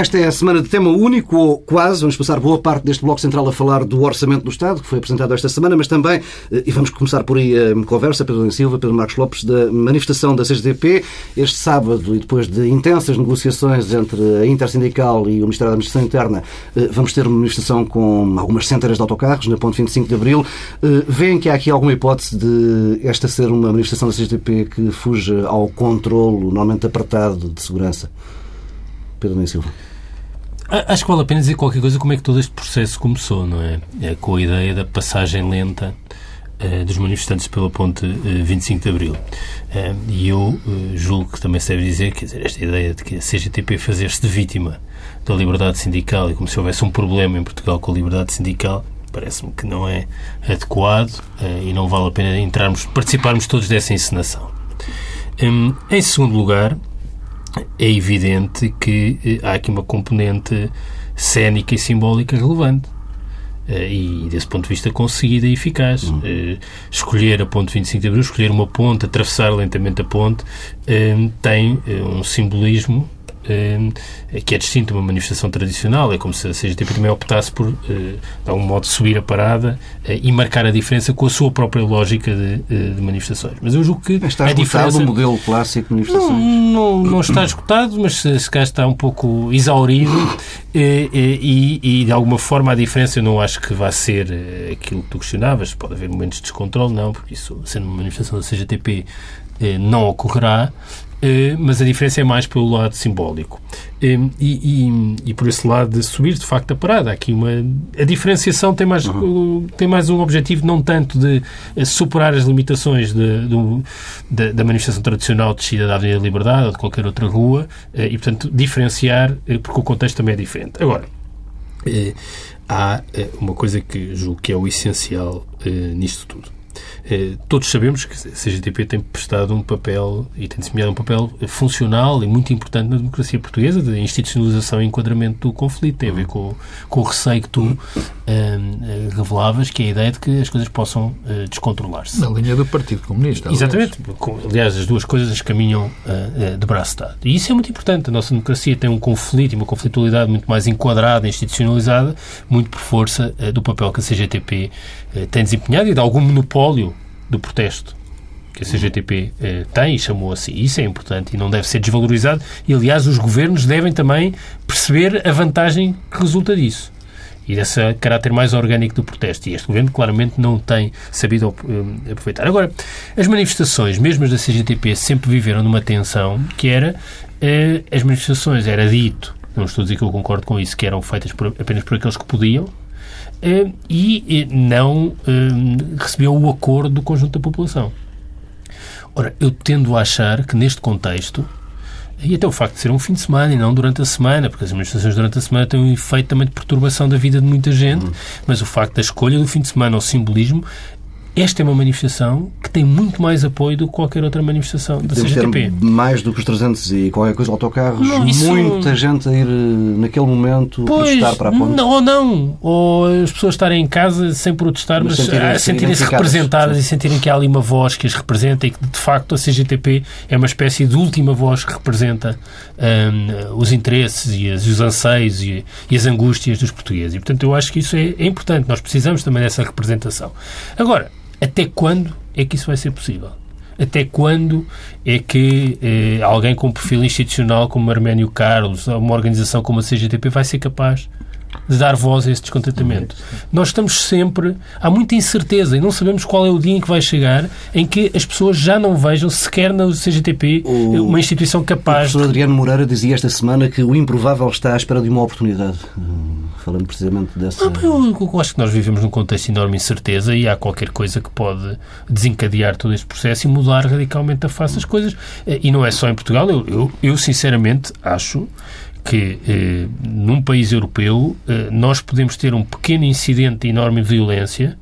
[0.00, 2.00] Esta é a semana de tema único, ou quase.
[2.00, 4.96] Vamos passar boa parte deste Bloco Central a falar do Orçamento do Estado, que foi
[4.96, 8.78] apresentado esta semana, mas também, eh, e vamos começar por aí a conversa, Pedro Silva,
[8.78, 11.04] Pedro Marcos Lopes, da manifestação da CGTP,
[11.36, 16.02] este sábado, e depois de intensas negociações entre a Intersindical e o Ministério da Administração
[16.02, 16.42] Interna,
[16.74, 20.46] eh, vamos ter uma manifestação com algumas centenas de autocarros, na ponte 25 de Abril.
[20.82, 24.90] Eh, Vêem que há aqui alguma hipótese de esta ser uma manifestação da CGTP que
[24.90, 28.10] fuja ao controlo, normalmente apertado, de segurança?
[29.20, 29.89] Pedro Silva.
[30.70, 33.44] Acho que vale a pena dizer qualquer coisa como é que todo este processo começou,
[33.44, 33.80] não é?
[34.00, 35.92] é com a ideia da passagem lenta
[36.60, 39.12] uh, dos manifestantes pela ponte uh, 25 de Abril.
[39.14, 40.60] Uh, e eu
[40.94, 44.22] julgo que também se deve dizer, quer dizer, esta ideia de que a CGTP fazer-se
[44.22, 44.80] de vítima
[45.24, 48.84] da liberdade sindical e como se houvesse um problema em Portugal com a liberdade sindical,
[49.10, 50.06] parece-me que não é
[50.48, 51.20] adequado
[51.64, 54.52] e não vale a pena entrarmos, participarmos todos dessa encenação.
[55.42, 56.76] Um, em segundo lugar,
[57.78, 60.70] é evidente que eh, há aqui uma componente
[61.14, 62.88] cénica e simbólica relevante.
[63.68, 66.04] Eh, e, desse ponto de vista, conseguida e eficaz.
[66.04, 66.20] Uhum.
[66.90, 70.44] escolher a ponte 25 de Abril, escolher uma ponte, atravessar lentamente a ponte,
[71.42, 73.08] tem um simbolismo
[74.44, 76.12] que é distinto de uma manifestação tradicional.
[76.12, 79.78] É como se a CGTP também optasse por, eh, de algum modo, subir a parada
[80.04, 83.56] eh, e marcar a diferença com a sua própria lógica de, eh, de manifestações.
[83.62, 84.98] Mas eu julgo que mas está a diferença...
[84.98, 86.38] o modelo clássico de manifestações?
[86.38, 90.38] Não, não, não está escutado, mas se calhar está um pouco exaurido
[90.74, 95.08] e, e, de alguma forma, a diferença eu não acho que vá ser aquilo que
[95.08, 95.74] tu questionavas.
[95.74, 99.04] Pode haver momentos de descontrole, não, porque isso, sendo uma manifestação da CGTP,
[99.78, 100.72] não ocorrerá,
[101.58, 103.60] mas a diferença é mais pelo lado simbólico.
[104.02, 107.12] Eh, e, e, e, por esse lado de subir, de facto, a parada.
[107.12, 107.50] Aqui uma,
[107.98, 109.66] a diferenciação tem mais, uhum.
[109.76, 111.42] tem mais um objetivo, não tanto de
[111.76, 113.56] eh, superar as limitações de, de,
[114.30, 117.68] de, da manifestação tradicional de descida da Avenida da Liberdade ou de qualquer outra rua,
[117.94, 120.82] e, portanto, diferenciar, porque o contexto também é diferente.
[120.82, 121.04] Agora,
[122.68, 123.02] há
[123.38, 125.46] uma coisa que julgo que é o essencial
[125.94, 126.59] nisto tudo eh,
[127.48, 132.22] todos sabemos que a CGTP tem prestado um papel e tem desempenhado um papel funcional
[132.22, 135.98] e muito importante na democracia portuguesa, de institucionalização e enquadramento do conflito.
[135.98, 136.54] Tem a ver com,
[136.88, 137.76] com o receio que tu um,
[138.26, 142.20] ehm, revelavas, que é a ideia de que as coisas possam uh, descontrolar-se.
[142.20, 143.50] Na linha do Partido Comunista.
[143.52, 143.98] Exatamente.
[144.48, 147.16] Aliás, as duas coisas caminham uh, de braço dado.
[147.24, 148.10] E isso é muito importante.
[148.10, 152.14] A nossa democracia tem um conflito e uma conflitualidade muito mais enquadrada, institucionalizada,
[152.48, 154.70] muito por força uh, do papel que a CGTP
[155.28, 156.59] tem desempenhado e de algum monopólio
[157.28, 157.96] do protesto
[158.52, 160.52] que a CGTP eh, tem e chamou assim.
[160.54, 162.42] Isso é importante e não deve ser desvalorizado.
[162.66, 164.34] E, aliás, os governos devem também
[164.66, 166.92] perceber a vantagem que resulta disso
[167.48, 169.48] e desse caráter mais orgânico do protesto.
[169.48, 172.46] E este governo claramente não tem sabido eh, aproveitar.
[172.46, 172.70] Agora,
[173.16, 176.94] as manifestações, mesmo as da CGTP, sempre viveram numa tensão que era
[177.40, 180.86] eh, as manifestações, era dito, não estou a dizer que eu concordo com isso, que
[180.86, 182.68] eram feitas por, apenas por aqueles que podiam,
[183.88, 187.92] e não eh, recebeu o acordo do conjunto da população.
[189.14, 191.44] Ora, eu tendo a achar que neste contexto,
[192.22, 194.50] e até o facto de ser um fim de semana e não durante a semana,
[194.50, 197.46] porque as manifestações durante a semana têm um efeito também de perturbação da vida de
[197.46, 198.12] muita gente, uhum.
[198.46, 200.62] mas o facto da escolha do fim de semana, o simbolismo,
[201.36, 205.14] esta é uma manifestação que tem muito mais apoio do que qualquer outra manifestação da
[205.14, 205.72] CGTP.
[205.80, 208.52] Mais do que os 300 e qualquer coisa autocarros, não, isso...
[208.52, 211.76] muita gente a ir eh, naquele momento pois, protestar para a ponte.
[211.76, 212.58] Não, ou não.
[212.60, 216.82] Ou as pessoas estarem em casa sem protestar, mas, mas sentirem-se sentirem representadas sim.
[216.82, 219.38] e sentirem que há ali uma voz que as representa e que, de facto, a
[219.38, 222.38] CGTP é uma espécie de última voz que representa
[222.78, 227.14] um, os interesses e, as, os anseios e, e, as angústias dos portugueses.
[227.14, 228.68] E, portanto, eu acho que isso é, é importante.
[228.68, 230.32] Nós precisamos também dessa representação.
[230.76, 233.30] Agora, até quando é que isso vai ser possível?
[233.78, 234.66] Até quando
[235.06, 239.82] é que eh, alguém com perfil institucional como Arménio Carlos, ou uma organização como a
[239.82, 241.08] CGTP, vai ser capaz
[241.68, 243.14] de dar voz a esse descontentamento.
[243.52, 244.56] Nós estamos sempre.
[244.80, 247.86] Há muita incerteza e não sabemos qual é o dia em que vai chegar em
[247.86, 252.08] que as pessoas já não vejam sequer na CGTP o, uma instituição capaz.
[252.08, 255.22] O professor Adriano Moreira dizia esta semana que o improvável está à espera de uma
[255.22, 255.78] oportunidade.
[255.96, 257.64] Hum, falando precisamente dessa.
[257.64, 260.90] Não, eu, eu acho que nós vivemos num contexto de enorme incerteza e há qualquer
[260.90, 265.16] coisa que pode desencadear todo este processo e mudar radicalmente a face das coisas.
[265.46, 266.50] E não é só em Portugal.
[266.50, 268.48] eu, eu, eu sinceramente acho
[269.10, 274.78] que eh, num país europeu eh, nós podemos ter um pequeno incidente de enorme violência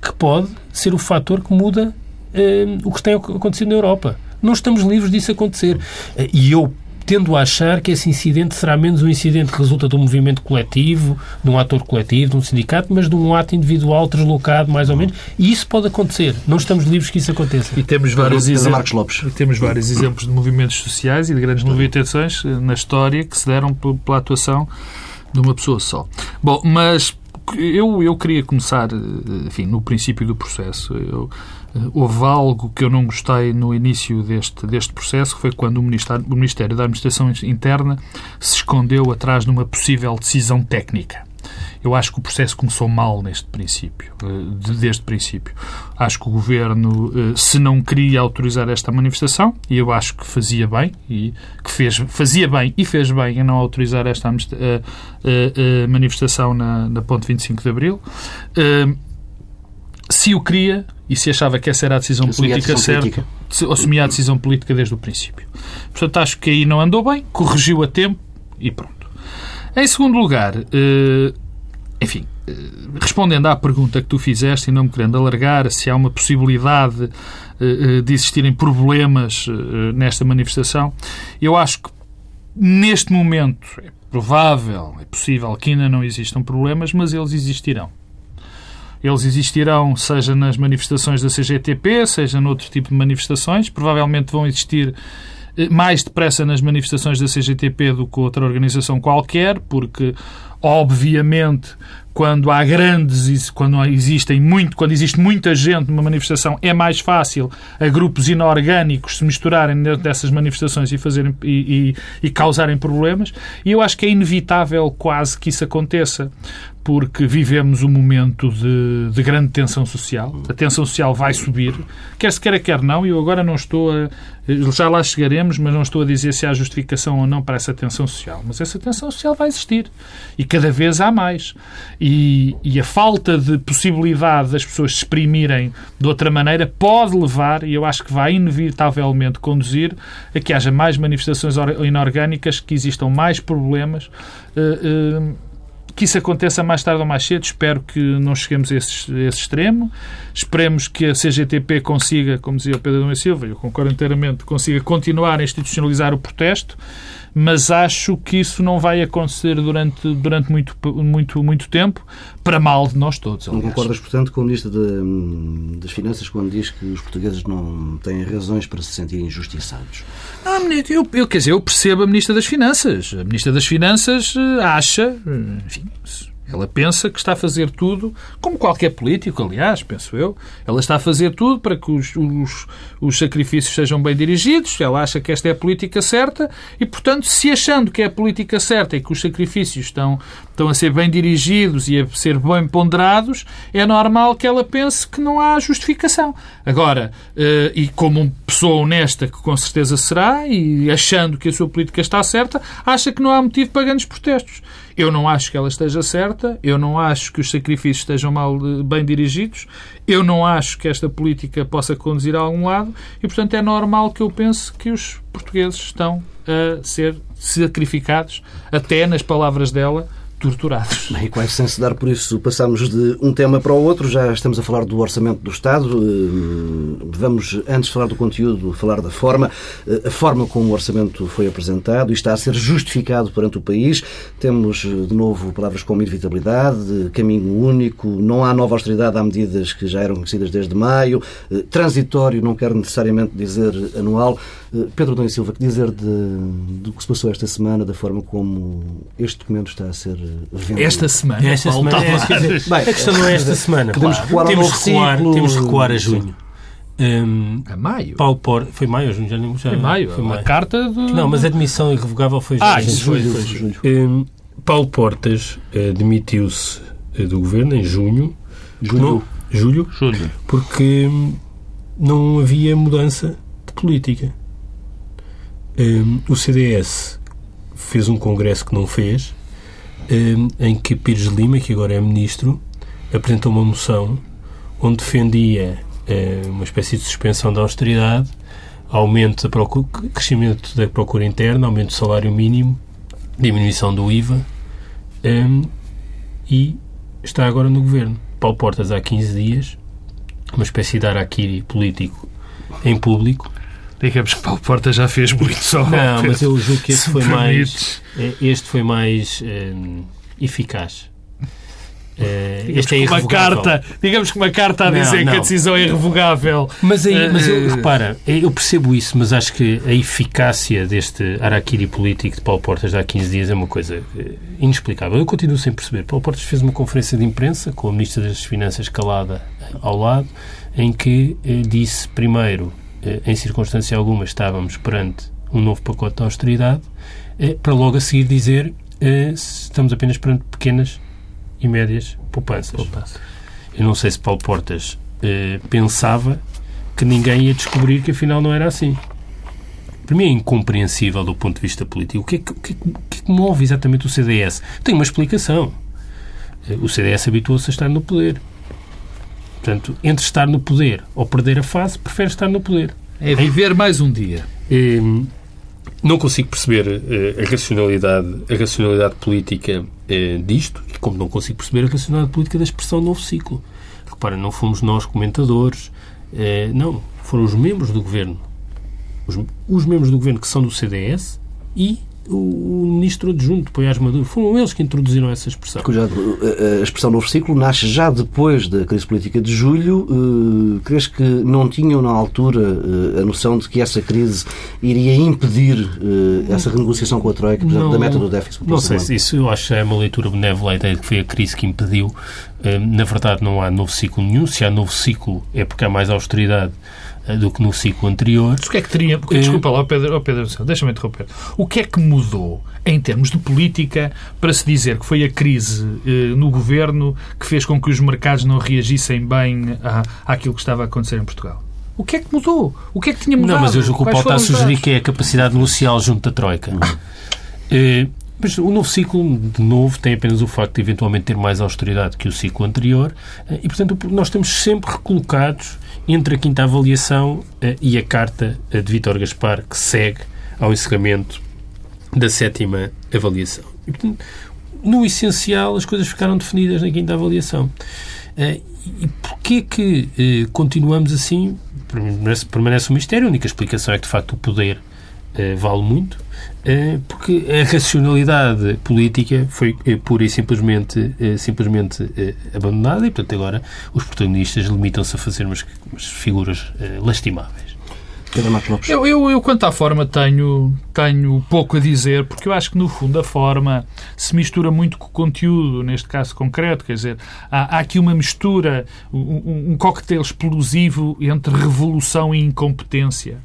[0.00, 1.94] que pode ser o fator que muda
[2.32, 4.18] eh, o que tem acontecido na Europa.
[4.40, 5.78] Não estamos livres disso acontecer.
[6.16, 6.72] Eh, e eu
[7.06, 10.42] tendo a achar que esse incidente será menos um incidente que resulta de um movimento
[10.42, 14.90] coletivo, de um ator coletivo, de um sindicato, mas de um ato individual deslocado, mais
[14.90, 15.14] ou menos.
[15.38, 16.34] E isso pode acontecer.
[16.48, 17.78] Não estamos livres que isso aconteça.
[17.78, 19.22] E temos vários, exemplos, Marcos Lopes.
[19.24, 23.38] e temos vários exemplos de movimentos sociais e de grandes movimentações eh, na história que
[23.38, 24.68] se deram pe- pela atuação
[25.32, 26.08] de uma pessoa só.
[26.42, 27.16] Bom, mas
[27.56, 28.96] eu, eu queria começar, eh,
[29.46, 30.94] enfim, no princípio do processo.
[30.94, 31.30] Eu,
[31.94, 35.82] houve algo que eu não gostei no início deste, deste processo, que foi quando o
[35.82, 37.98] Ministério, o Ministério da Administração Interna
[38.40, 41.24] se escondeu atrás de uma possível decisão técnica.
[41.84, 44.26] Eu acho que o processo começou mal neste princípio, eh,
[44.58, 45.54] de- desde princípio.
[45.96, 50.26] Acho que o Governo, eh, se não queria autorizar esta manifestação, e eu acho que
[50.26, 51.32] fazia bem, e
[51.62, 54.82] que fez, fazia bem e fez bem em não autorizar esta eh,
[55.22, 58.00] eh, eh, manifestação na, na ponte 25 de Abril,
[58.56, 58.86] eh,
[60.08, 62.94] se o queria e se achava que essa era a decisão Assumia a política decisão
[62.94, 63.72] certa, política.
[63.72, 65.46] assumia a decisão política desde o princípio.
[65.92, 68.18] Portanto, acho que aí não andou bem, corrigiu a tempo
[68.58, 69.08] e pronto.
[69.76, 71.32] Em segundo lugar, eh,
[72.00, 72.52] enfim, eh,
[73.00, 77.10] respondendo à pergunta que tu fizeste e não me querendo alargar, se há uma possibilidade
[77.60, 79.46] eh, de existirem problemas
[79.94, 80.92] nesta manifestação,
[81.42, 81.90] eu acho que
[82.54, 87.90] neste momento é provável, é possível que ainda não existam problemas, mas eles existirão.
[89.02, 93.68] Eles existirão, seja nas manifestações da CGTP, seja noutro tipo de manifestações.
[93.68, 94.94] Provavelmente vão existir
[95.56, 100.14] eh, mais depressa nas manifestações da CGTP do que outra organização qualquer, porque,
[100.62, 101.76] obviamente,
[102.16, 107.50] quando há grandes, quando existem muito, quando existe muita gente numa manifestação, é mais fácil
[107.78, 113.34] a grupos inorgânicos se misturarem dentro dessas manifestações e fazerem e, e, e causarem problemas.
[113.66, 116.32] E eu acho que é inevitável quase que isso aconteça,
[116.86, 120.40] porque vivemos um momento de, de grande tensão social.
[120.48, 121.74] A tensão social vai subir,
[122.16, 123.04] quer se queira, quer não.
[123.04, 124.08] E eu agora não estou a.
[124.70, 127.74] Já lá chegaremos, mas não estou a dizer se há justificação ou não para essa
[127.74, 128.44] tensão social.
[128.46, 129.86] Mas essa tensão social vai existir.
[130.38, 131.52] E cada vez há mais.
[132.00, 137.64] E, e a falta de possibilidade das pessoas se exprimirem de outra maneira pode levar,
[137.64, 139.96] e eu acho que vai inevitavelmente conduzir,
[140.32, 144.08] a que haja mais manifestações or- inorgânicas, que existam mais problemas.
[144.56, 145.32] eh, eh,
[145.96, 147.42] que isso aconteça mais tarde ou mais cedo.
[147.42, 149.90] Espero que não cheguemos a esse, a esse extremo.
[150.34, 154.78] Esperemos que a CGTP consiga, como dizia o Pedro Domingos Silva, eu concordo inteiramente, consiga
[154.80, 156.76] continuar a institucionalizar o protesto,
[157.38, 162.02] mas acho que isso não vai acontecer durante, durante muito, muito, muito tempo,
[162.42, 163.46] para mal de nós todos.
[163.46, 163.74] Não aliás.
[163.74, 168.22] concordas, portanto, com o Ministro de- das Finanças quando diz que os portugueses não têm
[168.22, 170.02] razões para se sentirem injustiçados?
[170.46, 173.12] Ah, eu, eu, quer dizer, eu percebo a Ministra das Finanças.
[173.12, 175.84] A Ministra das Finanças eh, acha, eh, enfim,
[176.52, 180.96] ela pensa que está a fazer tudo, como qualquer político, aliás, penso eu, ela está
[180.96, 182.66] a fazer tudo para que os, os,
[183.00, 187.26] os sacrifícios sejam bem dirigidos, ela acha que esta é a política certa e, portanto,
[187.26, 190.18] se achando que é a política certa e que os sacrifícios estão,
[190.56, 193.44] estão a ser bem dirigidos e a ser bem ponderados,
[193.74, 196.34] é normal que ela pense que não há justificação.
[196.64, 201.52] Agora, eh, e como uma pessoa honesta, que com certeza será, e achando que a
[201.52, 204.62] sua política está certa, acha que não há motivo para grandes protestos.
[204.96, 208.56] Eu não acho que ela esteja certa, eu não acho que os sacrifícios estejam mal
[208.56, 209.66] eh, bem dirigidos,
[210.08, 214.10] eu não acho que esta política possa conduzir a algum lado e, portanto, é normal
[214.10, 218.42] que eu pense que os portugueses estão a ser sacrificados,
[218.72, 220.08] até nas palavras dela,
[220.38, 221.08] torturados.
[221.10, 224.08] Bem, quase sem se dar por isso, passamos de um tema para o outro.
[224.08, 225.88] Já estamos a falar do orçamento do Estado.
[226.02, 229.50] Eh, Vamos, antes de falar do conteúdo, falar da forma.
[229.86, 233.60] Eh, A forma como o orçamento foi apresentado e está a ser justificado perante o
[233.60, 234.02] país.
[234.38, 239.72] Temos, eh, de novo, palavras como inevitabilidade, caminho único, não há nova austeridade, há medidas
[239.72, 244.38] que já eram conhecidas desde maio, eh, transitório, não quero necessariamente dizer anual.
[244.84, 246.04] Eh, Pedro Dom e Silva, que dizer de,
[246.82, 250.36] do que se passou esta semana, da forma como este documento está a ser eh,
[250.52, 250.82] vendido?
[250.82, 253.92] Esta semana, Esta Paulo semana, é, quer dizer, Bem, a questão não é esta semana.
[253.92, 255.34] podemos recuar ao temos, recuar, ciclo.
[255.34, 256.34] temos recuar a junho.
[256.98, 258.16] Hum, A maio.
[258.16, 258.74] Paulo Portas.
[258.74, 259.28] Foi maio ou junho?
[259.28, 260.10] Já, já, Foi maio.
[260.10, 260.44] Foi A maio.
[260.44, 260.96] carta de...
[261.12, 262.90] Não, mas a admissão irrevogável foi Ah, junho.
[262.92, 263.80] isso foi, julho, foi julho.
[263.84, 264.24] Hum,
[264.64, 266.80] Paulo Portas eh, demitiu-se
[267.18, 268.34] eh, do governo em junho.
[268.80, 269.02] Julho.
[269.02, 269.86] Não- julho?
[269.90, 270.30] Julho.
[270.46, 271.34] Porque hum,
[271.98, 274.32] não havia mudança de política.
[275.78, 277.20] Hum, o CDS
[277.74, 279.34] fez um congresso que não fez,
[280.10, 282.58] hum, em que Pires Lima, que agora é ministro,
[283.12, 284.18] apresentou uma moção
[284.80, 288.30] onde defendia eh, uma espécie de suspensão da austeridade,
[288.88, 292.78] aumento da procura, crescimento da procura interna, aumento do salário mínimo,
[293.38, 294.40] diminuição do IVA
[295.24, 295.62] hum,
[296.50, 296.78] e
[297.22, 298.18] está agora no governo.
[298.40, 299.78] Paulo Portas, há 15 dias,
[300.54, 302.28] uma espécie de araquiri político
[302.84, 303.50] em público,
[304.00, 305.84] Digamos que Paulo Porta já fez muito só.
[305.88, 309.72] Não, mas eu julgo que este Se foi mais, eh, este foi mais eh,
[310.40, 311.08] eficaz.
[312.18, 313.62] Eh, Digamos este é que uma irrevogável.
[313.62, 315.32] carta, digamos que uma carta a Não, dizer que não.
[315.34, 316.70] a decisão é irrevogável.
[316.80, 321.36] Mas, aí, mas eu, Eh, repara, eu percebo isso, mas acho que a eficácia deste
[321.42, 325.18] araquiri político de Paulo Portas de há 15 dias é uma coisa eh, inexplicável.
[325.18, 326.04] Eu continuo sem perceber.
[326.04, 329.98] Paulo Portas fez uma conferência de imprensa com a Ministra das Finanças calada eh, ao
[329.98, 330.26] lado,
[330.74, 332.85] em que eh, disse, primeiro, eh,
[333.26, 336.80] em circunstância alguma, estávamos perante um novo pacote de austeridade,
[337.38, 341.00] eh, para logo a seguir dizer eh, estamos apenas perante pequenas
[341.60, 342.72] e médias poupanças.
[343.74, 346.40] Eu não sei se Paulo Portas eh, pensava
[346.96, 348.96] que ninguém ia descobrir que afinal não era assim.
[350.06, 352.22] Para mim é incompreensível do ponto de vista político.
[352.22, 354.08] O que é que, o que, é que- o que é que move exatamente o
[354.08, 354.62] CDS?
[354.82, 355.72] Tem uma explicação.
[356.68, 358.40] Eh, O CDS habituou-se a estar no poder.
[359.66, 362.94] Portanto, entre estar no poder ou perder a fase, prefere estar no poder.
[363.20, 364.44] É viver mais um dia.
[364.70, 365.26] Hum,
[366.00, 371.58] não consigo perceber eh, a racionalidade, a racionalidade política eh, disto, e como não consigo
[371.58, 373.60] perceber a racionalidade política da expressão novo ciclo.
[374.08, 375.90] Repara, não fomos nós comentadores,
[376.32, 378.40] eh, não, foram os membros do governo.
[379.26, 379.36] Os,
[379.68, 381.40] os membros do governo que são do CDS
[381.74, 385.82] e o, o ministro adjunto, Poiás Maduro, foram eles que introduziram essa expressão.
[385.82, 386.12] Cuidado,
[386.80, 390.06] a expressão novo ciclo nasce já depois da crise política de julho.
[390.10, 392.60] Eh, Crees que não tinham na altura
[393.16, 394.44] eh, a noção de que essa crise
[394.82, 398.66] iria impedir eh, essa renegociação com a Troika, por exemplo, da meta do déficit?
[398.66, 401.20] Não sei se isso eu acho é uma leitura benévola a ideia de que foi
[401.20, 402.14] a crise que impediu.
[402.90, 404.46] Na verdade, não há novo ciclo nenhum.
[404.46, 406.72] Se há novo ciclo, é porque há mais austeridade
[407.34, 408.54] do que no ciclo anterior.
[408.58, 409.20] Mas o que é que teria.
[409.30, 411.26] Eh, Desculpa lá, Pedro, ó Pedro deixa-me interromper.
[411.56, 415.30] O que é que mudou em termos de política para se dizer que foi a
[415.30, 420.54] crise eh, no governo que fez com que os mercados não reagissem bem à, àquilo
[420.54, 421.62] que estava a acontecer em Portugal?
[421.96, 422.76] O que é que mudou?
[422.92, 423.56] O que é que tinha mudado?
[423.56, 425.98] Não, mas eu julgo que o Paulo está a sugerir que é a capacidade negocial
[425.98, 426.70] junto da Troika.
[427.70, 428.06] Eh,
[428.38, 432.18] Mas o novo ciclo, de novo, tem apenas o facto de eventualmente ter mais austeridade
[432.18, 433.14] que o ciclo anterior
[433.48, 438.58] eh, e, portanto, nós estamos sempre recolocados entre a quinta avaliação eh, e a carta
[438.70, 440.20] eh, de Vítor Gaspar, que segue
[440.58, 441.40] ao encerramento
[442.14, 443.64] da sétima avaliação.
[443.86, 444.24] E, portanto,
[444.82, 447.70] no essencial, as coisas ficaram definidas na quinta avaliação.
[448.36, 448.60] Eh,
[449.00, 451.58] E porquê que continuamos assim?
[451.88, 453.26] Permanece, permanece um mistério.
[453.26, 454.78] A única explicação é que, de facto, o poder
[455.56, 456.18] vale muito,
[456.64, 463.10] eh, porque a racionalidade política foi eh, pura e simplesmente, eh, simplesmente eh, abandonada e,
[463.10, 463.62] portanto, agora
[463.92, 467.76] os protagonistas limitam-se a fazer umas, umas figuras eh, lastimáveis.
[468.92, 472.76] Eu, eu, eu, quanto à forma, tenho, tenho pouco a dizer, porque eu acho que,
[472.76, 476.84] no fundo, a forma se mistura muito com o conteúdo, neste caso concreto.
[476.84, 477.16] Quer dizer,
[477.50, 483.38] há, há aqui uma mistura, um, um, um coquetel explosivo entre revolução e incompetência.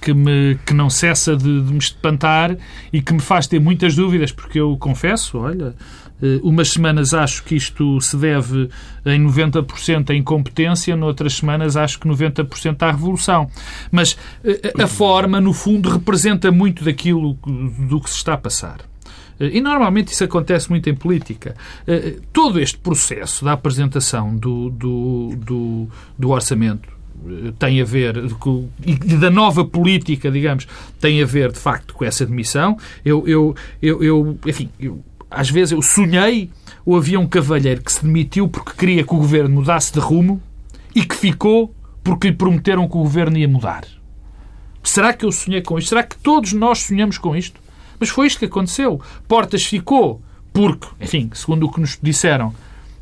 [0.00, 2.56] Que, me, que não cessa de, de me espantar
[2.92, 5.74] e que me faz ter muitas dúvidas, porque eu confesso, olha,
[6.22, 8.68] eh, umas semanas acho que isto se deve
[9.06, 13.50] em 90% à incompetência, noutras semanas acho que 90% à revolução.
[13.90, 17.34] Mas eh, a forma, no fundo, representa muito daquilo
[17.88, 18.80] do que se está a passar.
[19.38, 21.54] Eh, E normalmente isso acontece muito em política.
[22.32, 25.88] Todo este processo da apresentação do, do, do,
[26.18, 26.99] do orçamento
[27.58, 28.16] tem a ver
[28.84, 30.66] e da nova política, digamos,
[31.00, 32.78] tem a ver de facto com essa demissão.
[33.04, 36.50] Eu, eu, eu, eu enfim, eu, às vezes eu sonhei
[36.84, 40.40] ou havia um cavalheiro que se demitiu porque queria que o governo mudasse de rumo
[40.94, 43.84] e que ficou porque lhe prometeram que o governo ia mudar.
[44.82, 45.90] Será que eu sonhei com isto?
[45.90, 47.60] Será que todos nós sonhamos com isto?
[47.98, 49.00] Mas foi isto que aconteceu.
[49.28, 50.22] Portas ficou
[50.52, 52.54] porque, enfim, segundo o que nos disseram,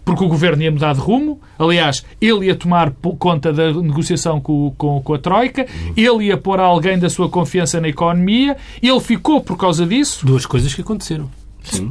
[0.08, 1.38] porque o governo ia mudar de rumo.
[1.58, 6.58] Aliás, ele ia tomar conta da negociação com, com, com a Troika, ele ia pôr
[6.60, 10.24] alguém da sua confiança na economia, ele ficou por causa disso.
[10.24, 11.28] Duas coisas que aconteceram.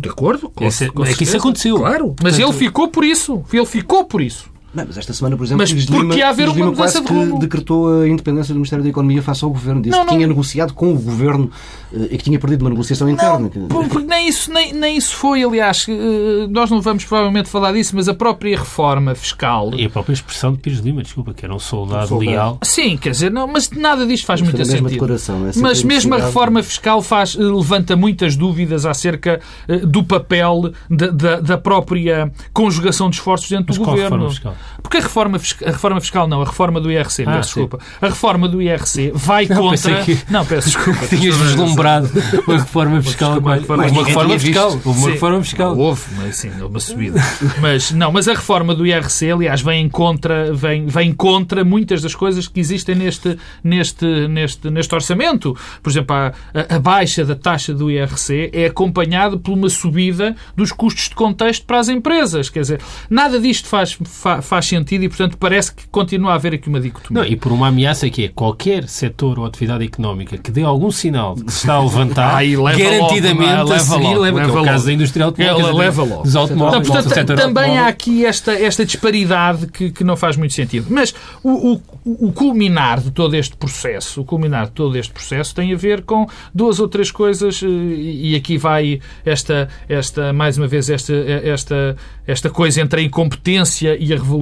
[0.02, 0.50] De acordo?
[0.50, 1.78] Com, Esse- com é que isso aconteceu.
[1.78, 2.16] Claro.
[2.24, 3.44] Mas ele ficou por isso.
[3.54, 4.50] Ele ficou por isso.
[4.74, 7.02] Não, mas esta semana, por exemplo, Mas de porque Lima, ia haver uma Lima mudança
[7.02, 7.34] quase de rumo.
[7.36, 9.82] que decretou a independência do Ministério da Economia face ao Governo.
[9.82, 10.18] Disse Não, que não.
[10.18, 11.50] tinha negociado com o Governo
[11.94, 13.50] eh, e que tinha perdido uma negociação interna.
[13.56, 17.50] Não, por- porque nem isso, nem, nem isso foi, aliás, eh, nós não vamos provavelmente
[17.50, 19.72] falar disso, mas a própria reforma fiscal.
[19.74, 22.30] E a própria expressão de Pires Lima, desculpa, que era um soldado, soldado.
[22.30, 22.60] leal.
[22.62, 25.06] Sim, quer dizer, não, mas nada disto faz muito sentido.
[25.06, 29.40] é mas mesmo a reforma fiscal faz, eh, levanta muitas dúvidas acerca
[29.84, 34.16] do papel da, da, da própria conjugação de esforços dentro Mas do qual governo.
[34.18, 34.54] reforma fiscal?
[34.82, 37.80] Porque a reforma, fiscal, a reforma fiscal não, a reforma do IRC, Ah, desculpa.
[38.02, 40.04] A reforma do IRC vai Não, contra.
[40.04, 41.08] que- Não, peço desculpa.
[41.08, 42.10] Tinhas vislumbrado
[42.48, 43.42] uma reforma fiscal.
[43.42, 44.72] Mais- reforma- uma reforma fiscal.
[44.72, 45.12] Houve uma Sim.
[45.12, 45.78] reforma fiscal.
[45.78, 47.20] Houve, mas sim, uma subida.
[47.62, 52.02] Mas não, mas a reforma do IRC, aliás, vem em contra, vem, vem contra muitas
[52.02, 55.56] das coisas que existem neste, neste, neste, neste orçamento.
[55.82, 56.34] Por exemplo, a,
[56.76, 61.66] a- baixa da taxa do IRC é acompanhada por uma subida dos custos de contexto
[61.66, 62.50] para as empresas.
[62.50, 66.54] Quer dizer, nada disto faz, fa- faz sentido e, portanto, parece que continua a haver
[66.54, 67.24] aqui uma dicotomia.
[67.24, 70.92] Não, e por uma ameaça que é qualquer setor ou atividade económica que dê algum
[70.92, 73.76] sinal de que se está a levantar, Aí leva garantidamente logo, é?
[73.76, 74.86] a seguir Leva logo, leva, que é leva o caso logo.
[74.86, 76.24] da indústria automóvel, leva logo.
[76.24, 77.84] dos automóveis, portanto, também automóvel.
[77.84, 80.88] há aqui esta, esta disparidade que, que não faz muito sentido.
[80.90, 81.14] Mas
[81.44, 85.74] o, o, o culminar de todo este processo, o culminar de todo este processo tem
[85.74, 90.68] a ver com duas ou três coisas, eh, e aqui vai esta, esta mais uma
[90.68, 94.37] vez, esta, esta, esta coisa entre a incompetência e a revolução,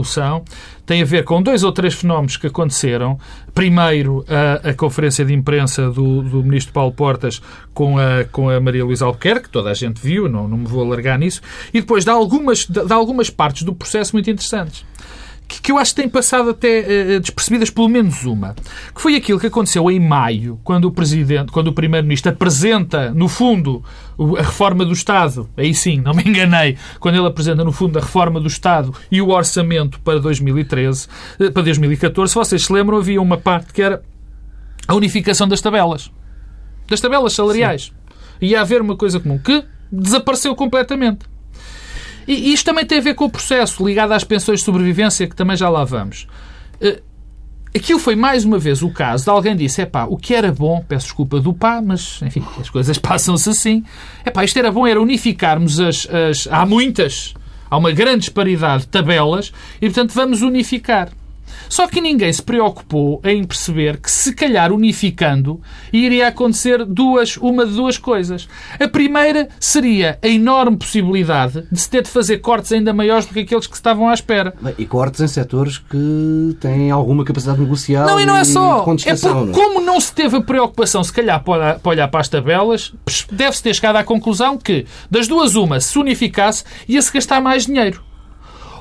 [0.86, 3.20] tem a ver com dois ou três fenómenos que aconteceram.
[3.54, 7.42] Primeiro, a, a conferência de imprensa do, do ministro Paulo Portas
[7.74, 10.68] com a, com a Maria Luísa Albuquerque, que toda a gente viu, não, não me
[10.68, 11.42] vou alargar nisso,
[11.74, 14.86] e depois de algumas, de, de algumas partes do processo muito interessantes.
[15.48, 18.56] Que, que eu acho que têm passado até eh, despercebidas, pelo menos uma.
[18.94, 23.28] Que foi aquilo que aconteceu em maio, quando o Presidente, quando o Primeiro-Ministro apresenta, no
[23.28, 23.84] fundo,
[24.38, 25.50] a reforma do Estado.
[25.56, 26.78] Aí sim, não me enganei.
[27.00, 31.08] Quando ele apresenta, no fundo, a reforma do Estado e o orçamento para 2013,
[31.40, 34.02] eh, para 2014, se vocês se lembram, havia uma parte que era
[34.88, 36.12] a unificação das tabelas.
[36.88, 37.92] Das tabelas salariais.
[38.42, 41.26] Ia haver uma coisa comum que desapareceu completamente.
[42.28, 45.36] E isto também tem a ver com o processo ligado às pensões de sobrevivência, que
[45.36, 46.28] também já lá vamos.
[46.82, 47.02] Eh,
[47.76, 50.50] Aquilo foi mais uma vez o caso de alguém disse: é pá, o que era
[50.50, 53.84] bom, peço desculpa do pá, mas enfim, as coisas passam-se assim.
[54.24, 56.48] É pá, isto era bom, era unificarmos as, as.
[56.50, 57.34] Há muitas,
[57.70, 59.52] há uma grande disparidade de tabelas
[59.82, 61.10] e, portanto, vamos unificar.
[61.70, 65.62] Só que ninguém se preocupou em perceber que, se calhar, unificando,
[65.92, 68.48] iria acontecer duas, uma de duas coisas.
[68.80, 73.34] A primeira seria a enorme possibilidade de se ter de fazer cortes ainda maiores do
[73.34, 74.54] que aqueles que estavam à espera.
[74.62, 78.82] Bem, E cortes em setores que têm alguma capacidade negocial Não, e não é só.
[79.06, 82.94] É porque, como não se teve a preocupação, se calhar, para olhar para as tabelas,
[83.32, 88.04] deve-se ter chegado à conclusão que, das duas, uma, se unificasse, ia-se gastar mais dinheiro.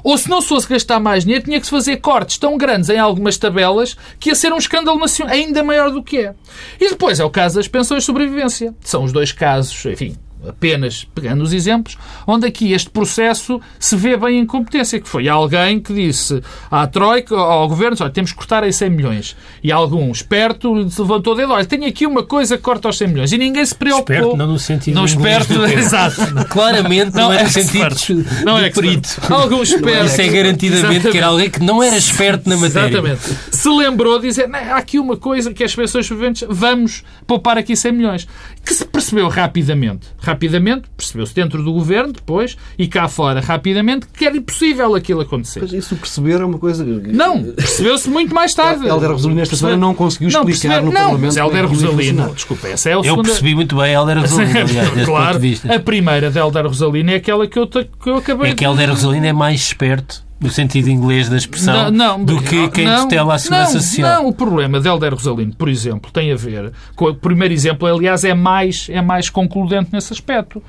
[0.05, 2.91] Ou se não se fosse gastar mais dinheiro, tinha que se fazer cortes tão grandes
[2.91, 6.35] em algumas tabelas que ia ser um escândalo nacional ainda maior do que é.
[6.79, 8.75] E depois é o caso das pensões de sobrevivência.
[8.83, 10.15] São os dois casos, enfim,
[10.49, 15.29] apenas pegando os exemplos, onde aqui este processo se vê bem em competência, que foi
[15.29, 19.37] alguém que disse à Troika, ao Governo, olha, temos que cortar aí 100 milhões.
[19.63, 23.09] E algum esperto levantou o dedo, olha, tenho aqui uma coisa que corta aos 100
[23.09, 23.33] milhões.
[23.33, 24.15] E ninguém se preocupou.
[24.17, 26.17] Esperto, não no sentido Não esperto, exato.
[26.49, 28.25] Claramente não, Não é é no sentido expert.
[28.39, 29.09] de Não é perito.
[29.31, 30.07] Algum esperto.
[30.07, 31.19] Isso é garantidamente que Exatamente.
[31.19, 32.89] era alguém que não era esperto na matéria.
[32.99, 33.39] Exatamente.
[33.51, 37.57] Se lembrou de dizer, "Não, há aqui uma coisa que as pessoas sobreviventes, vamos poupar
[37.59, 38.29] aqui 100 milhões.
[38.65, 40.07] Que se percebeu rapidamente.
[40.19, 45.61] Rapidamente, percebeu-se dentro do governo, depois, e cá fora, rapidamente, que era impossível aquilo acontecer.
[45.61, 46.85] Mas isso perceber é uma coisa...
[46.85, 48.87] Não, percebeu-se muito mais tarde.
[48.87, 51.81] Helder Rosalino esta semana não conseguiu explicar perceber- no não, Parlamento Mas Helder como é
[51.83, 53.23] ia Rosalino, desculpa, essa é a Eu segunda...
[53.29, 55.75] percebi muito bem a Helder Rosalino, aliás, claro, ponto de vista.
[55.75, 58.91] a primeira de Helder Rosalino é aquela que eu, que eu acabei É que Helder
[58.91, 61.91] Rosalino é mais esperto, no sentido inglês da expressão,
[62.23, 64.23] do que quem não, tutela a segurança não, social.
[64.23, 67.89] Não, o problema de Helder Rosalino, por exemplo, tem a ver com o primeiro exemplo,
[67.89, 70.63] aliás, é mais, é mais concludente nesse aspecto.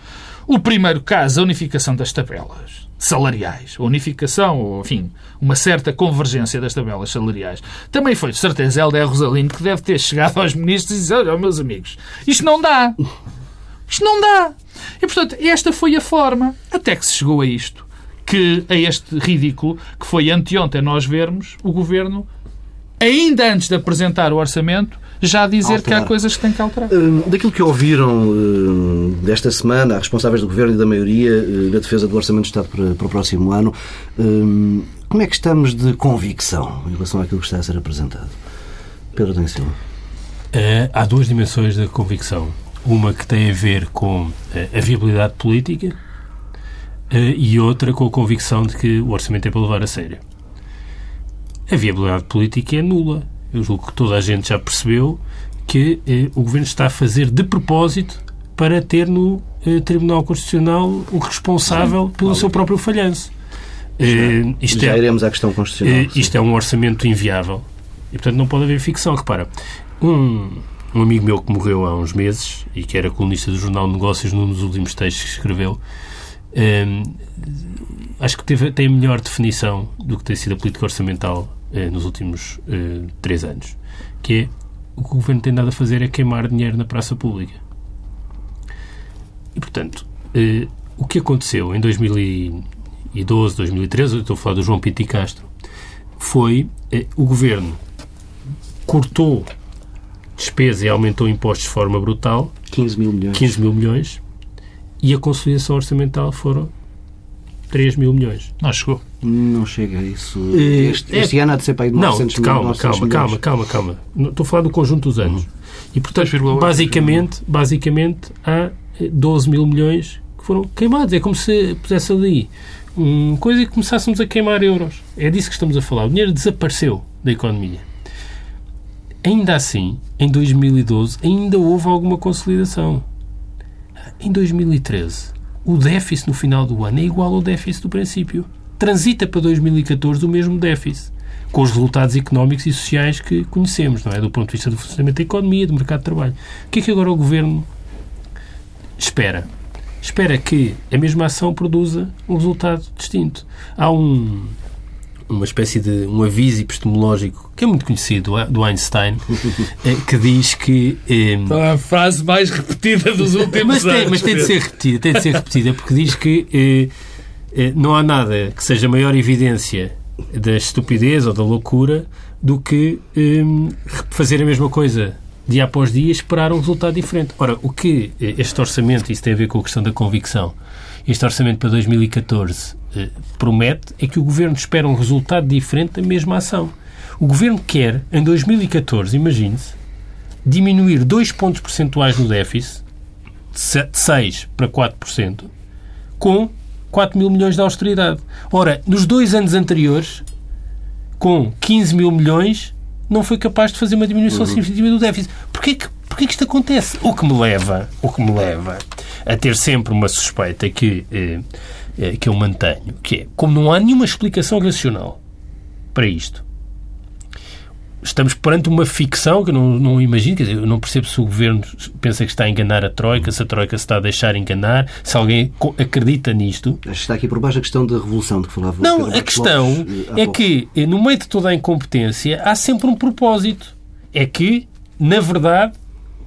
[0.47, 5.11] O primeiro caso, a unificação das tabelas salariais, a unificação, ou, enfim,
[5.41, 7.61] uma certa convergência das tabelas salariais,
[7.91, 11.38] também foi, de certeza, Helder Rosalino que deve ter chegado aos ministros e dizer, olha,
[11.38, 12.95] meus amigos, isto não dá.
[13.89, 14.53] Isto não dá.
[14.97, 17.84] E, portanto, esta foi a forma, até que se chegou a isto,
[18.25, 22.25] que a este ridículo, que foi anteontem nós vermos o Governo,
[22.99, 26.05] ainda antes de apresentar o orçamento, já dizer que há Alterar.
[26.07, 26.89] coisas que tem que alterar.
[26.91, 31.79] Hum, Daquilo que ouviram hum, desta semana, responsáveis do Governo e da maioria hum, da
[31.79, 33.73] defesa do Orçamento de Estado para, o próximo ano,
[35.07, 38.29] como é que estamos de convicção em relação àquilo que está a ser apresentado?
[39.15, 39.71] Pedro Adão Silva.
[40.51, 42.49] Eh, há duas dimensões da convicção.
[42.85, 45.95] Uma que tem a ver com eh, a viabilidade política
[47.11, 50.17] e outra com a convicção de que o orçamento é para levar a sério.
[51.71, 53.23] A viabilidade política é nula.
[53.53, 55.19] Eu julgo que toda a gente já percebeu
[55.65, 58.21] que eh, o Governo está a fazer de propósito
[58.55, 63.31] para ter no eh, Tribunal Constitucional o responsável pelo seu próprio falhanço.
[63.97, 66.01] Eh, isto Já é- iremos à questão constitucional.
[66.01, 67.61] eh, isto é um orçamento inviável.
[68.11, 69.15] E, portanto, não pode haver ficção.
[69.15, 69.47] Repara,
[70.01, 70.49] um,
[70.93, 73.93] um amigo meu que morreu há uns meses e que era colunista do Jornal de
[73.93, 75.79] Negócios num dos últimos textos que escreveu,
[78.19, 81.91] acho que teve, tem a melhor definição do que tem sido a política orçamental uh,
[81.91, 83.77] nos últimos uh, três anos,
[84.21, 84.49] que é
[84.95, 87.53] o que o governo tem dado a fazer é queimar dinheiro na praça pública.
[89.53, 95.01] E, portanto, uh, o que aconteceu em 2012, 2013, estou a falar do João Pinto
[95.01, 95.45] e Castro,
[96.17, 96.69] foi
[97.17, 97.75] o governo
[98.85, 99.43] cortou
[100.35, 102.51] despesa e aumentou impostos de forma brutal.
[102.71, 103.37] 15 mil milhões.
[103.37, 104.21] 15 mil milhões.
[105.05, 106.67] E a consolidação orçamental foram
[107.69, 108.51] 3 mil milhões.
[108.59, 108.99] Não chegou.
[109.21, 110.39] Não chega a isso.
[110.57, 113.07] Este, este é, ano há de ser para aí de 900 não, calma, mil, calma,
[113.07, 113.99] calma, calma, calma.
[114.29, 115.43] Estou a falar do conjunto dos anos.
[115.43, 115.49] Uhum.
[115.93, 121.13] E, portanto, basicamente, basicamente, há 12 mil milhões que foram queimados.
[121.13, 122.49] É como se pusesse ali
[122.97, 125.03] uma coisa e começássemos a queimar euros.
[125.15, 126.05] É disso que estamos a falar.
[126.05, 127.79] O dinheiro desapareceu da economia.
[129.23, 133.03] Ainda assim, em 2012, ainda houve alguma consolidação.
[134.19, 135.34] Em 2013,
[135.65, 138.45] o déficit no final do ano é igual ao déficit do princípio.
[138.80, 141.12] Transita para 2014 o mesmo déficit,
[141.51, 144.21] com os resultados económicos e sociais que conhecemos, não é?
[144.21, 146.34] Do ponto de vista do funcionamento da economia, do mercado de trabalho.
[146.65, 147.65] O que é que agora o Governo
[148.97, 149.47] espera?
[150.01, 153.45] Espera que a mesma ação produza um resultado distinto.
[153.75, 154.45] Há um,
[155.27, 159.17] uma espécie de um aviso epistemológico que é muito conhecido do Einstein
[159.83, 161.35] eh, que diz que é
[161.71, 165.13] a frase mais repetida dos últimos mas tem, anos mas tem de ser repetida tem
[165.13, 166.89] de ser repetida porque diz que
[167.57, 169.95] eh, não há nada que seja maior evidência
[170.33, 172.05] da estupidez ou da loucura
[172.41, 173.43] do que eh,
[174.09, 175.15] fazer a mesma coisa
[175.47, 177.33] dia após dia e esperar um resultado diferente.
[177.38, 180.53] Ora o que este orçamento isso tem a ver com a questão da convicção
[181.07, 182.75] este orçamento para 2014 eh,
[183.38, 186.69] promete é que o Governo espera um resultado diferente da mesma ação.
[187.19, 189.73] O Governo quer, em 2014, imagine-se,
[190.45, 192.84] diminuir 2 pontos percentuais no déficit,
[193.53, 195.45] de 6% para 4%,
[196.19, 196.49] com
[196.91, 198.19] 4 mil milhões de austeridade.
[198.51, 200.23] Ora, nos dois anos anteriores,
[201.17, 202.73] com 15 mil milhões,
[203.10, 204.45] não foi capaz de fazer uma diminuição uhum.
[204.47, 205.34] significativa do déficit.
[205.51, 206.97] Porquê que, porquê que isto acontece?
[207.01, 208.77] O que me leva, o que me leva
[209.25, 211.39] a ter sempre uma suspeita que, eh,
[211.97, 215.21] eh, que eu mantenho, que é, como não há nenhuma explicação racional
[215.93, 216.45] para isto,
[218.05, 221.19] estamos perante uma ficção que eu não, não imagino, quer dizer, eu não percebo se
[221.19, 221.62] o Governo
[221.99, 224.88] pensa que está a enganar a Troika, se a Troika se está a deixar enganar,
[225.03, 226.79] se alguém acredita nisto.
[226.86, 230.08] Está aqui por baixo a questão da revolução de que falava Não, a questão Lopes,
[230.15, 233.75] eh, é que, no meio de toda a incompetência, há sempre um propósito.
[234.13, 234.67] É que,
[234.99, 235.73] na verdade,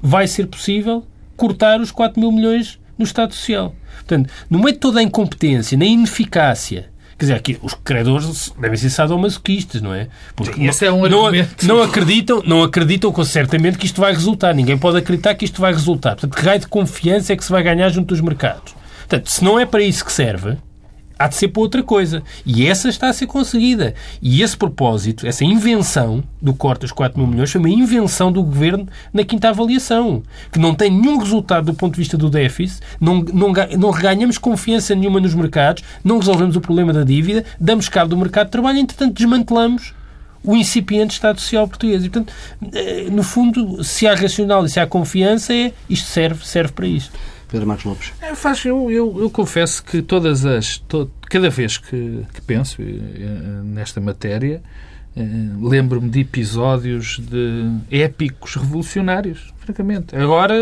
[0.02, 1.04] vai ser possível
[1.36, 3.74] cortar os 4 mil milhões no Estado Social.
[3.96, 8.78] Portanto, no meio de toda a incompetência, na ineficácia, Quer dizer, aqui os credores devem
[8.78, 10.06] ser sadomasoquistas, não é?
[10.36, 11.66] Porque esse é um argumento.
[11.66, 14.54] Não, não, acreditam, não acreditam com certamente que isto vai resultar.
[14.54, 16.10] Ninguém pode acreditar que isto vai resultar.
[16.10, 18.72] Portanto, que raio de confiança é que se vai ganhar junto dos mercados?
[19.00, 20.58] Portanto, se não é para isso que serve,
[21.18, 22.22] há de ser para outra coisa.
[22.46, 23.94] E essa está a ser conseguida.
[24.22, 28.42] E esse propósito, essa invenção do corte dos 4 mil milhões, foi uma invenção do
[28.42, 32.80] governo na quinta avaliação, que não tem nenhum resultado do ponto de vista do déficit,
[33.00, 37.88] não, não, não reganhamos confiança nenhuma nos mercados, não resolvemos o problema da dívida, damos
[37.88, 39.94] cabo do mercado de trabalho, entretanto desmantelamos
[40.44, 42.04] o incipiente Estado Social português.
[42.04, 42.32] E, portanto,
[42.72, 46.86] eh, no fundo, se há racional e se há confiança, é, isto serve, serve para
[46.86, 47.12] isto.
[47.48, 48.12] Pedro Marcos Lopes?
[48.20, 50.78] É, faz, eu, eu, eu, confesso que todas as.
[50.78, 52.84] To, cada vez que, que penso eh,
[53.64, 54.62] nesta matéria,
[55.16, 55.22] eh,
[55.60, 60.14] lembro-me de episódios de épicos revolucionários, francamente.
[60.14, 60.54] Agora,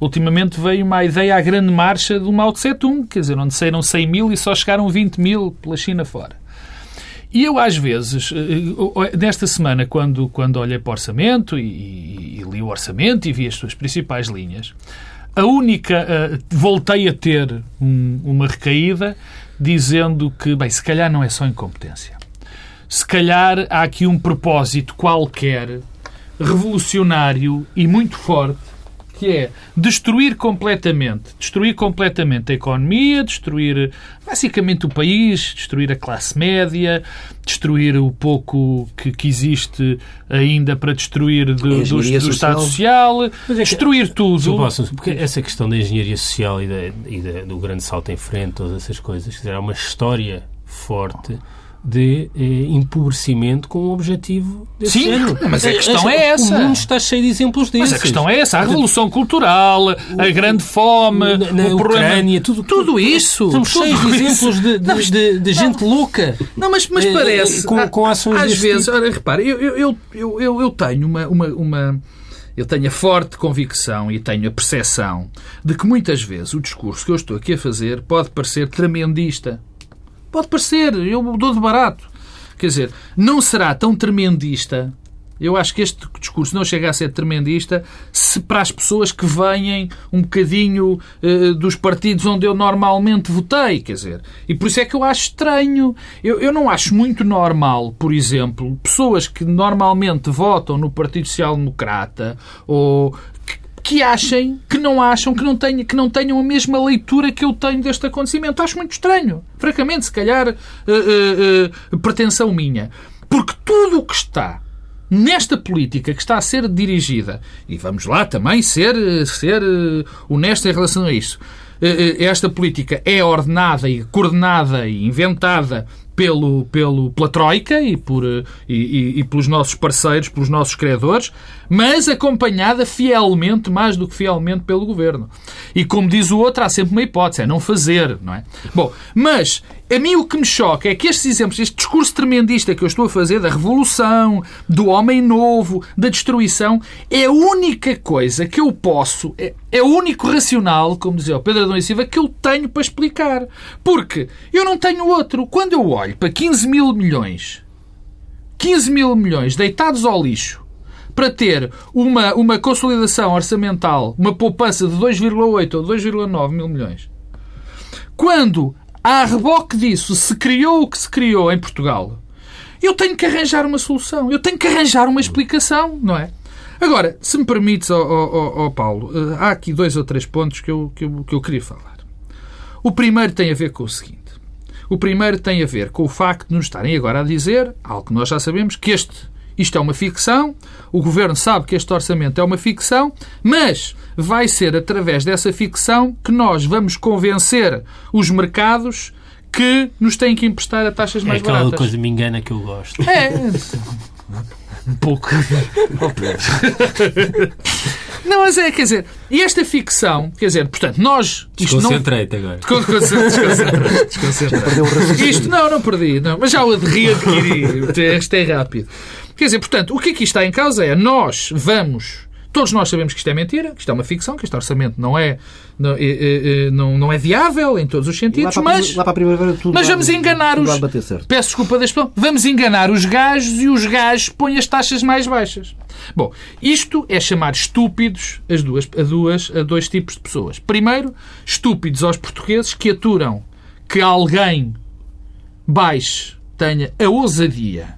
[0.00, 3.82] ultimamente veio uma ideia à grande marcha do Mao Tse Tung, quer dizer, onde saíram
[3.82, 6.36] 100 mil e só chegaram 20 mil pela China fora.
[7.32, 12.40] E eu, às vezes, eh, nesta semana, quando, quando olhei para o orçamento e, e,
[12.40, 14.74] e li o orçamento e vi as suas principais linhas,
[15.36, 16.04] a única.
[16.04, 19.16] Uh, voltei a ter um, uma recaída
[19.60, 22.16] dizendo que, bem, se calhar não é só incompetência.
[22.88, 25.80] Se calhar há aqui um propósito qualquer,
[26.40, 28.58] revolucionário e muito forte,
[29.18, 33.90] que é destruir completamente, destruir completamente a economia, destruir
[34.24, 37.02] basicamente o país, destruir a classe média,
[37.44, 39.98] destruir o pouco que, que existe
[40.28, 44.56] ainda para destruir de, do, do, Estado Social, é que, destruir tudo.
[44.56, 48.16] Posso, porque essa questão da engenharia social e, da, e da, do grande salto em
[48.16, 51.38] frente, todas essas coisas, dizer, há uma história forte
[51.88, 55.38] de eh, empobrecimento com um objetivo desse Sim, género.
[55.48, 56.56] mas a questão é essa.
[56.56, 57.92] O mundo está cheio de exemplos desses.
[57.92, 58.58] Mas a questão é essa.
[58.58, 63.46] A revolução cultural, a grande fome, na, na o Ucrânia, tudo, tudo isso.
[63.46, 66.36] Estamos cheios de exemplos de, de, de, de gente não, louca.
[66.56, 67.64] Não, mas, mas eh, parece...
[67.64, 68.96] Com, com ações Às vezes, tipo.
[68.96, 71.28] olha, repare, eu, eu, eu, eu, eu tenho uma...
[71.28, 72.00] uma, uma
[72.56, 75.30] eu tenho a forte convicção e tenho a percepção
[75.62, 79.60] de que muitas vezes o discurso que eu estou aqui a fazer pode parecer tremendista.
[80.30, 82.08] Pode parecer, eu dou de barato.
[82.58, 84.92] Quer dizer, não será tão tremendista
[85.40, 89.26] eu acho que este discurso não chega a ser tremendista se para as pessoas que
[89.26, 94.22] vêm um bocadinho uh, dos partidos onde eu normalmente votei, quer dizer.
[94.48, 95.94] E por isso é que eu acho estranho.
[96.24, 101.56] Eu, eu não acho muito normal, por exemplo, pessoas que normalmente votam no Partido Social
[101.56, 102.36] Democrata
[102.66, 103.14] ou
[103.86, 107.44] que achem, que não acham, que não, tenham, que não tenham a mesma leitura que
[107.44, 108.60] eu tenho deste acontecimento.
[108.60, 109.44] Acho muito estranho.
[109.58, 112.90] Francamente, se calhar, uh, uh, uh, pretensão minha.
[113.28, 114.60] Porque tudo o que está
[115.08, 120.66] nesta política que está a ser dirigida, e vamos lá também ser, ser eh, honesto
[120.66, 121.38] em relação a isso,
[122.18, 128.44] esta política é ordenada e coordenada e inventada pelo, pelo, pela Troika e, por, e,
[128.68, 131.30] e, e, pelos nossos parceiros, pelos nossos credores,
[131.68, 135.28] mas acompanhada fielmente, mais do que fielmente, pelo Governo.
[135.74, 138.42] E como diz o outro, há sempre uma hipótese, é não fazer, não é?
[138.74, 142.74] Bom, mas a mim o que me choca é que estes exemplos, este discurso tremendista
[142.74, 147.94] que eu estou a fazer da revolução, do homem novo, da destruição, é a única
[147.96, 151.82] coisa que eu posso, é, é o único racional, como dizia o Pedro Adão e
[151.82, 153.46] Silva, que eu tenho para explicar.
[153.84, 155.46] Porque eu não tenho outro.
[155.46, 157.62] Quando eu olho para 15 mil milhões,
[158.58, 160.66] 15 mil milhões deitados ao lixo,
[161.14, 167.08] para ter uma, uma consolidação orçamental, uma poupança de 2,8 ou 2,9 mil milhões,
[168.16, 168.74] quando
[169.08, 172.18] a reboque disso, se criou o que se criou em Portugal,
[172.82, 176.32] eu tenho que arranjar uma solução, eu tenho que arranjar uma explicação, não é?
[176.80, 180.92] Agora, se me permites, oh, Paulo, eh, há aqui dois ou três pontos que eu,
[180.92, 181.98] que, eu, que eu queria falar.
[182.82, 184.32] O primeiro tem a ver com o seguinte.
[184.90, 188.06] O primeiro tem a ver com o facto de nos estarem agora a dizer, algo
[188.06, 190.54] que nós já sabemos, que este isto é uma ficção,
[190.92, 196.16] o governo sabe que este orçamento é uma ficção, mas vai ser através dessa ficção
[196.24, 199.12] que nós vamos convencer os mercados
[199.52, 201.64] que nos têm que emprestar a taxas mais baratas.
[201.64, 203.02] É aquela coisa me engana que eu gosto.
[203.08, 203.30] É.
[204.86, 205.30] um pouco.
[208.24, 211.48] Não, mas é, quer dizer, e esta ficção, quer dizer, portanto, nós.
[211.56, 212.50] Desconcentrei-te não...
[212.50, 212.58] agora.
[212.58, 214.04] Desconcentrei.
[214.04, 215.28] Desconcentrei.
[215.28, 218.00] Isto, não, não perdi, não, mas já o readquiri.
[218.16, 218.88] Este é rápido.
[219.36, 222.26] Quer dizer, portanto, o que aqui está em causa é nós vamos.
[222.56, 224.98] Todos nós sabemos que isto é mentira, que isto é uma ficção, que este orçamento
[224.98, 225.36] não é,
[225.78, 229.12] não, é, é, não, não é viável em todos os sentidos, lá mas, lá para
[229.60, 230.66] tudo mas vamos enganar os.
[231.26, 235.76] Peço desculpa das vamos enganar os gajos e os gajos põem as taxas mais baixas.
[236.14, 240.58] Bom, isto é chamar estúpidos as duas, a, duas, a dois tipos de pessoas.
[240.58, 243.44] Primeiro, estúpidos aos portugueses que aturam
[243.86, 244.72] que alguém
[245.68, 247.96] baixe, tenha a ousadia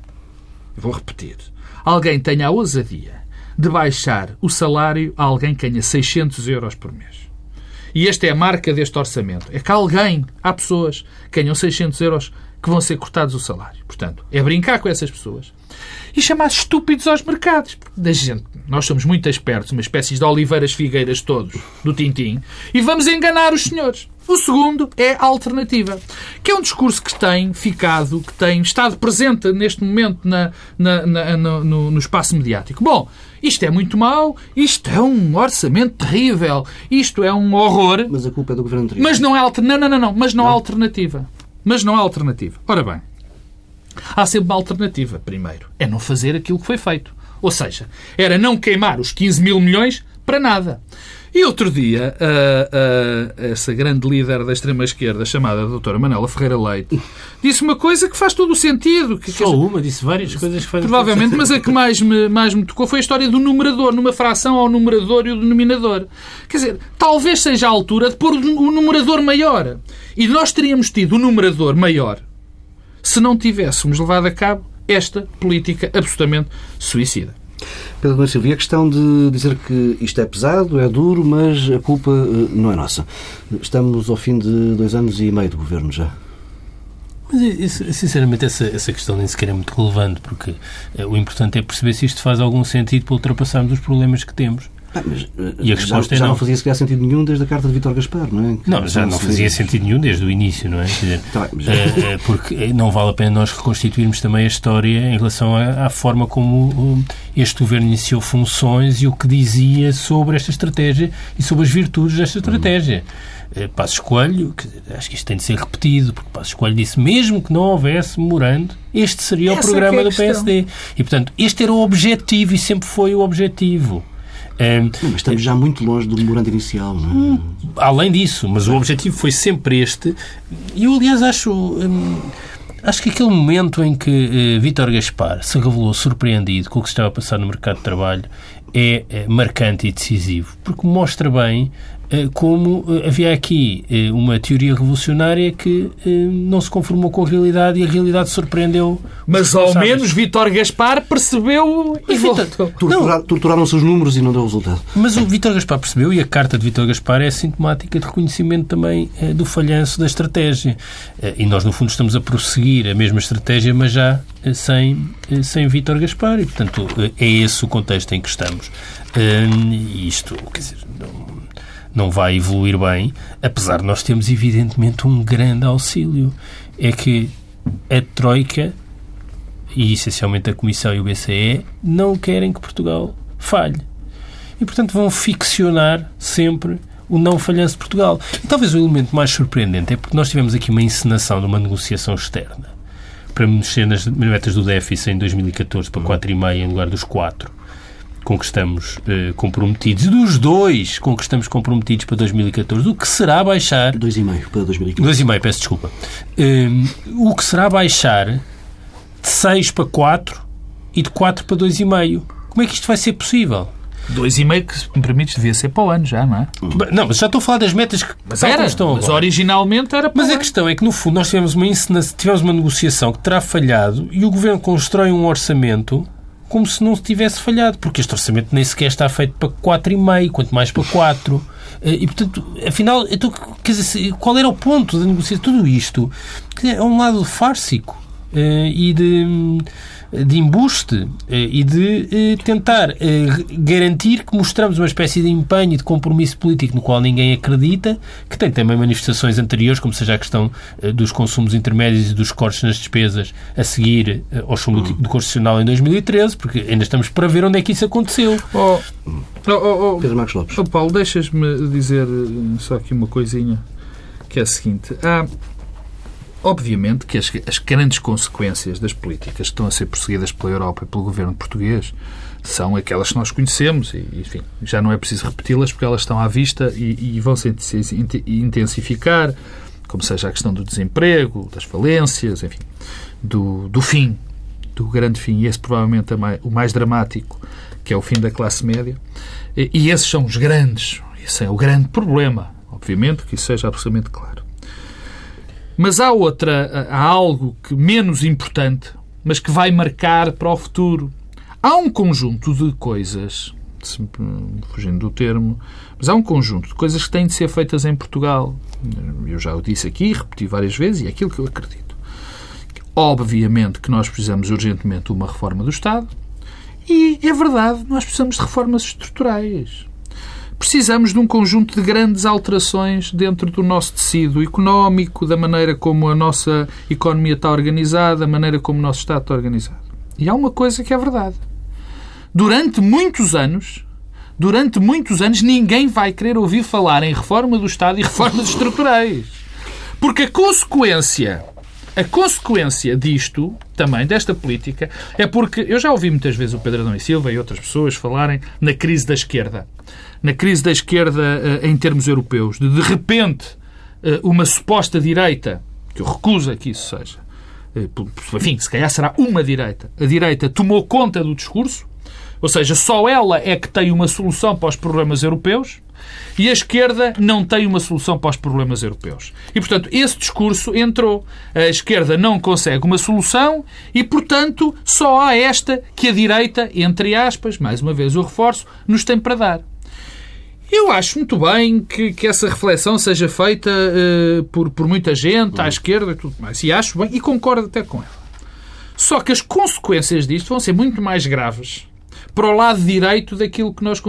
[0.79, 1.37] vou repetir,
[1.85, 3.23] alguém tenha a ousadia
[3.59, 7.29] de baixar o salário a alguém que ganha 600 euros por mês.
[7.95, 9.47] E esta é a marca deste orçamento.
[9.51, 13.85] É que alguém, há pessoas que ganham 600 euros que vão ser cortados o salário.
[13.87, 15.53] Portanto, é brincar com essas pessoas
[16.17, 17.79] e chamar estúpidos aos mercados.
[17.97, 22.41] Da gente, nós somos muito espertos, uma espécie de oliveiras figueiras todos, do Tintim,
[22.73, 24.09] e vamos enganar os senhores.
[24.29, 25.99] O segundo é a alternativa,
[26.43, 31.07] que é um discurso que tem ficado, que tem estado presente neste momento na, na,
[31.07, 32.85] na, no, no espaço mediático.
[32.85, 33.09] Bom,
[33.43, 38.07] isto é muito mau, isto é um orçamento terrível, isto é um horror.
[38.11, 39.03] Mas a culpa é do governo anterior.
[39.03, 39.79] Mas não é alternativa.
[39.79, 40.51] Não, não, não, não, mas não, não.
[40.51, 41.27] há alternativa.
[41.65, 42.61] Mas não há alternativa.
[42.69, 43.01] Ora bem,
[44.15, 45.23] há sempre uma alternativa.
[45.25, 47.15] Primeiro, é não fazer aquilo que foi feito.
[47.41, 47.89] Ou seja,
[48.19, 50.83] era não queimar os 15 mil milhões para nada.
[51.39, 52.17] E outro dia,
[53.37, 57.01] essa grande líder da extrema-esquerda, chamada doutora Manuela Ferreira Leite,
[57.41, 59.17] disse uma coisa que faz todo o sentido.
[59.17, 62.29] Que, Só que, uma, disse várias coisas que fazem Provavelmente, mas a que mais me,
[62.29, 66.09] mais me tocou foi a história do numerador, numa fração ao numerador e o denominador.
[66.49, 69.79] Quer dizer, talvez seja a altura de pôr o numerador maior.
[70.17, 72.19] E nós teríamos tido o numerador maior
[73.01, 76.49] se não tivéssemos levado a cabo esta política absolutamente
[76.81, 77.38] suicida.
[78.01, 81.79] Pedro Domingos Silva, a questão de dizer que isto é pesado, é duro, mas a
[81.79, 83.07] culpa eh, não é nossa.
[83.61, 86.13] Estamos ao fim de dois anos e meio de governo já.
[87.33, 90.55] Mas, sinceramente, essa, essa questão nem sequer é muito relevante, porque
[90.97, 94.33] eh, o importante é perceber se isto faz algum sentido para ultrapassarmos os problemas que
[94.33, 94.71] temos.
[94.95, 96.27] Ah, mas, eh, e a resposta já, é não.
[96.27, 98.57] Já não fazia sequer sentido nenhum desde a carta de Vítor Gaspar, não é?
[98.57, 100.85] Que não, já não fazia sentido nenhum desde o início, não é?
[100.85, 101.73] Dizer, tá, já...
[101.73, 105.91] é, porque não vale a pena nós reconstituirmos também a história em relação à, à
[105.91, 107.05] forma como
[107.37, 112.17] este governo iniciou funções e o que dizia sobre esta estratégia e sobre as virtudes
[112.17, 113.05] desta estratégia.
[113.07, 113.69] Hum.
[113.75, 114.55] Passos Coelho,
[114.95, 118.21] acho que isto tem de ser repetido, porque Passos Coelho disse mesmo que não houvesse
[118.21, 120.67] memorando, este seria Essa o programa é do PSD.
[120.97, 124.05] E, portanto, este era o objetivo e sempre foi o objetivo.
[124.61, 127.13] Um, mas estamos já muito longe do memorando inicial, não é?
[127.13, 127.41] Hum,
[127.77, 130.17] além disso, mas o objetivo foi sempre este.
[130.75, 131.53] E eu, aliás, acho.
[131.53, 132.21] Hum,
[132.83, 136.89] acho que aquele momento em que uh, Vítor Gaspar se revelou surpreendido com o que
[136.89, 138.25] estava a passar no mercado de trabalho
[138.75, 141.71] é, é marcante e decisivo, porque mostra bem
[142.33, 147.79] como eh, havia aqui eh, uma teoria revolucionária que não se conformou com a realidade
[147.81, 149.01] e a realidade surpreendeu.
[149.27, 152.73] Mas ao menos Vítor Gaspar percebeu e voltou.
[153.27, 154.81] Torturaram-se os números e não deu resultado.
[154.97, 158.67] Mas o Vítor Gaspar percebeu e a carta de Vítor Gaspar é sintomática de reconhecimento
[158.67, 160.77] também do falhanço da estratégia.
[161.37, 164.21] E nós, no fundo, estamos a prosseguir a mesma estratégia, mas já
[164.55, 165.11] sem,
[165.43, 166.41] sem Vítor Gaspar.
[166.41, 166.87] E, portanto,
[167.19, 168.71] é esse o contexto em que estamos.
[169.17, 171.39] E isto, quer dizer, não
[171.99, 176.33] não vai evoluir bem, apesar de nós termos evidentemente um grande auxílio.
[176.79, 177.29] É que
[177.91, 178.73] a Troika
[179.75, 183.81] e essencialmente a Comissão e o BCE não querem que Portugal falhe.
[184.61, 188.21] E, portanto, vão ficcionar sempre o não falhanço de Portugal.
[188.43, 191.59] E talvez o elemento mais surpreendente é porque nós tivemos aqui uma encenação de uma
[191.59, 192.79] negociação externa
[193.35, 197.58] para mexer nas metas do déficit em 2014 para 4,5 em lugar dos 4
[198.29, 203.09] com que estamos eh, comprometidos, dos dois com que estamos comprometidos para 2014, o que
[203.09, 203.97] será baixar...
[203.97, 205.25] 2,5 para 2014.
[205.25, 205.91] 2,5, peço desculpa.
[206.37, 206.87] Um,
[207.27, 208.41] o que será baixar de
[209.23, 210.43] 6 para 4
[210.95, 212.23] e de 4 para 2,5.
[212.51, 213.67] Como é que isto vai ser possível?
[214.13, 216.49] 2,5 que, se me permites, devia ser para o ano já, não é?
[216.93, 220.11] Não, mas já estou a falar das metas que mas era, estão mas originalmente era
[220.11, 221.65] para Mas a questão é que, no fundo, nós tivemos uma,
[222.15, 226.07] tivemos uma negociação que terá falhado e o Governo constrói um orçamento
[226.49, 230.55] como se não tivesse falhado, porque este orçamento nem sequer está feito para 4,5, quanto
[230.55, 231.47] mais para 4.
[231.83, 233.33] Eh, e, portanto, afinal, então,
[233.63, 235.43] quer dizer, qual era o ponto da negociação?
[235.43, 236.11] Tudo isto
[236.65, 238.01] é um lado fársico
[238.33, 239.59] eh, e de
[240.13, 245.75] de embuste eh, e de eh, tentar eh, garantir que mostramos uma espécie de empenho
[245.75, 250.15] e de compromisso político no qual ninguém acredita, que tem também manifestações anteriores, como seja
[250.15, 250.51] a questão
[250.95, 255.61] dos consumos intermédios e dos cortes nas despesas a seguir ao chumbo do, do Constitucional
[255.61, 258.37] em 2013, porque ainda estamos para ver onde é que isso aconteceu.
[258.55, 258.79] Oh,
[259.47, 260.59] oh, oh, oh Pedro Marcos Lopes.
[260.59, 262.07] Oh, Paulo, deixas-me dizer
[262.59, 263.59] só aqui uma coisinha,
[264.29, 264.95] que é a seguinte.
[265.03, 265.27] Há...
[266.43, 270.85] Obviamente que as, as, grandes consequências das políticas que estão a ser perseguidas pela Europa
[270.85, 271.93] e pelo governo português
[272.45, 276.19] são aquelas que nós conhecemos e, enfim, já não é preciso repeti-las porque elas estão
[276.19, 277.53] à vista e, e vão se
[278.27, 279.35] intensificar,
[279.89, 282.61] como seja a questão do desemprego, das falências, enfim,
[283.21, 284.17] do, do fim,
[284.77, 287.41] do grande fim, e esse provavelmente é o mais dramático,
[287.83, 288.97] que é o fim da classe média.
[289.57, 293.67] E, e esses são os grandes, esse é o grande problema, obviamente, que isso seja
[293.67, 294.48] absolutamente claro.
[295.81, 298.91] Mas há outra, há algo que menos importante,
[299.23, 301.09] mas que vai marcar para o futuro.
[301.63, 303.55] Há um conjunto de coisas,
[304.71, 305.57] fugindo do termo,
[305.97, 308.57] mas há um conjunto de coisas que têm de ser feitas em Portugal.
[309.25, 311.97] Eu já o disse aqui, repeti várias vezes, e é aquilo que eu acredito.
[312.97, 316.09] Obviamente que nós precisamos urgentemente de uma reforma do Estado,
[316.89, 319.87] e é verdade, nós precisamos de reformas estruturais
[320.59, 326.09] precisamos de um conjunto de grandes alterações dentro do nosso tecido económico, da maneira como
[326.09, 329.79] a nossa economia está organizada, da maneira como o nosso Estado está organizado.
[330.19, 331.37] E há uma coisa que é verdade.
[332.35, 333.85] Durante muitos anos,
[334.39, 339.27] durante muitos anos, ninguém vai querer ouvir falar em reforma do Estado e reformas estruturais.
[340.01, 341.45] Porque a consequência
[341.99, 346.83] a consequência disto, também, desta política, é porque eu já ouvi muitas vezes o Pedro
[346.83, 349.67] Adão e Silva e outras pessoas falarem na crise da esquerda.
[350.23, 351.23] Na crise da esquerda
[351.63, 352.59] eh, em termos europeus.
[352.59, 353.47] De, de repente,
[354.03, 355.63] eh, uma suposta direita,
[355.95, 357.19] que eu recuso que isso seja,
[357.75, 357.89] eh,
[358.35, 361.87] enfim, se calhar será uma direita, a direita tomou conta do discurso,
[362.41, 365.81] ou seja, só ela é que tem uma solução para os problemas europeus,
[366.39, 369.33] e a esquerda não tem uma solução para os problemas europeus.
[369.55, 371.27] E, portanto, esse discurso entrou.
[371.55, 377.15] A esquerda não consegue uma solução e, portanto, só há esta que a direita, entre
[377.15, 379.61] aspas, mais uma vez o reforço, nos tem para dar.
[380.71, 385.61] Eu acho muito bem que, que essa reflexão seja feita uh, por, por muita gente,
[385.61, 386.63] à esquerda e tudo mais.
[386.63, 388.19] E acho bem, e concordo até com ela.
[388.97, 391.89] Só que as consequências disto vão ser muito mais graves
[392.35, 394.01] para o lado direito daquilo que nós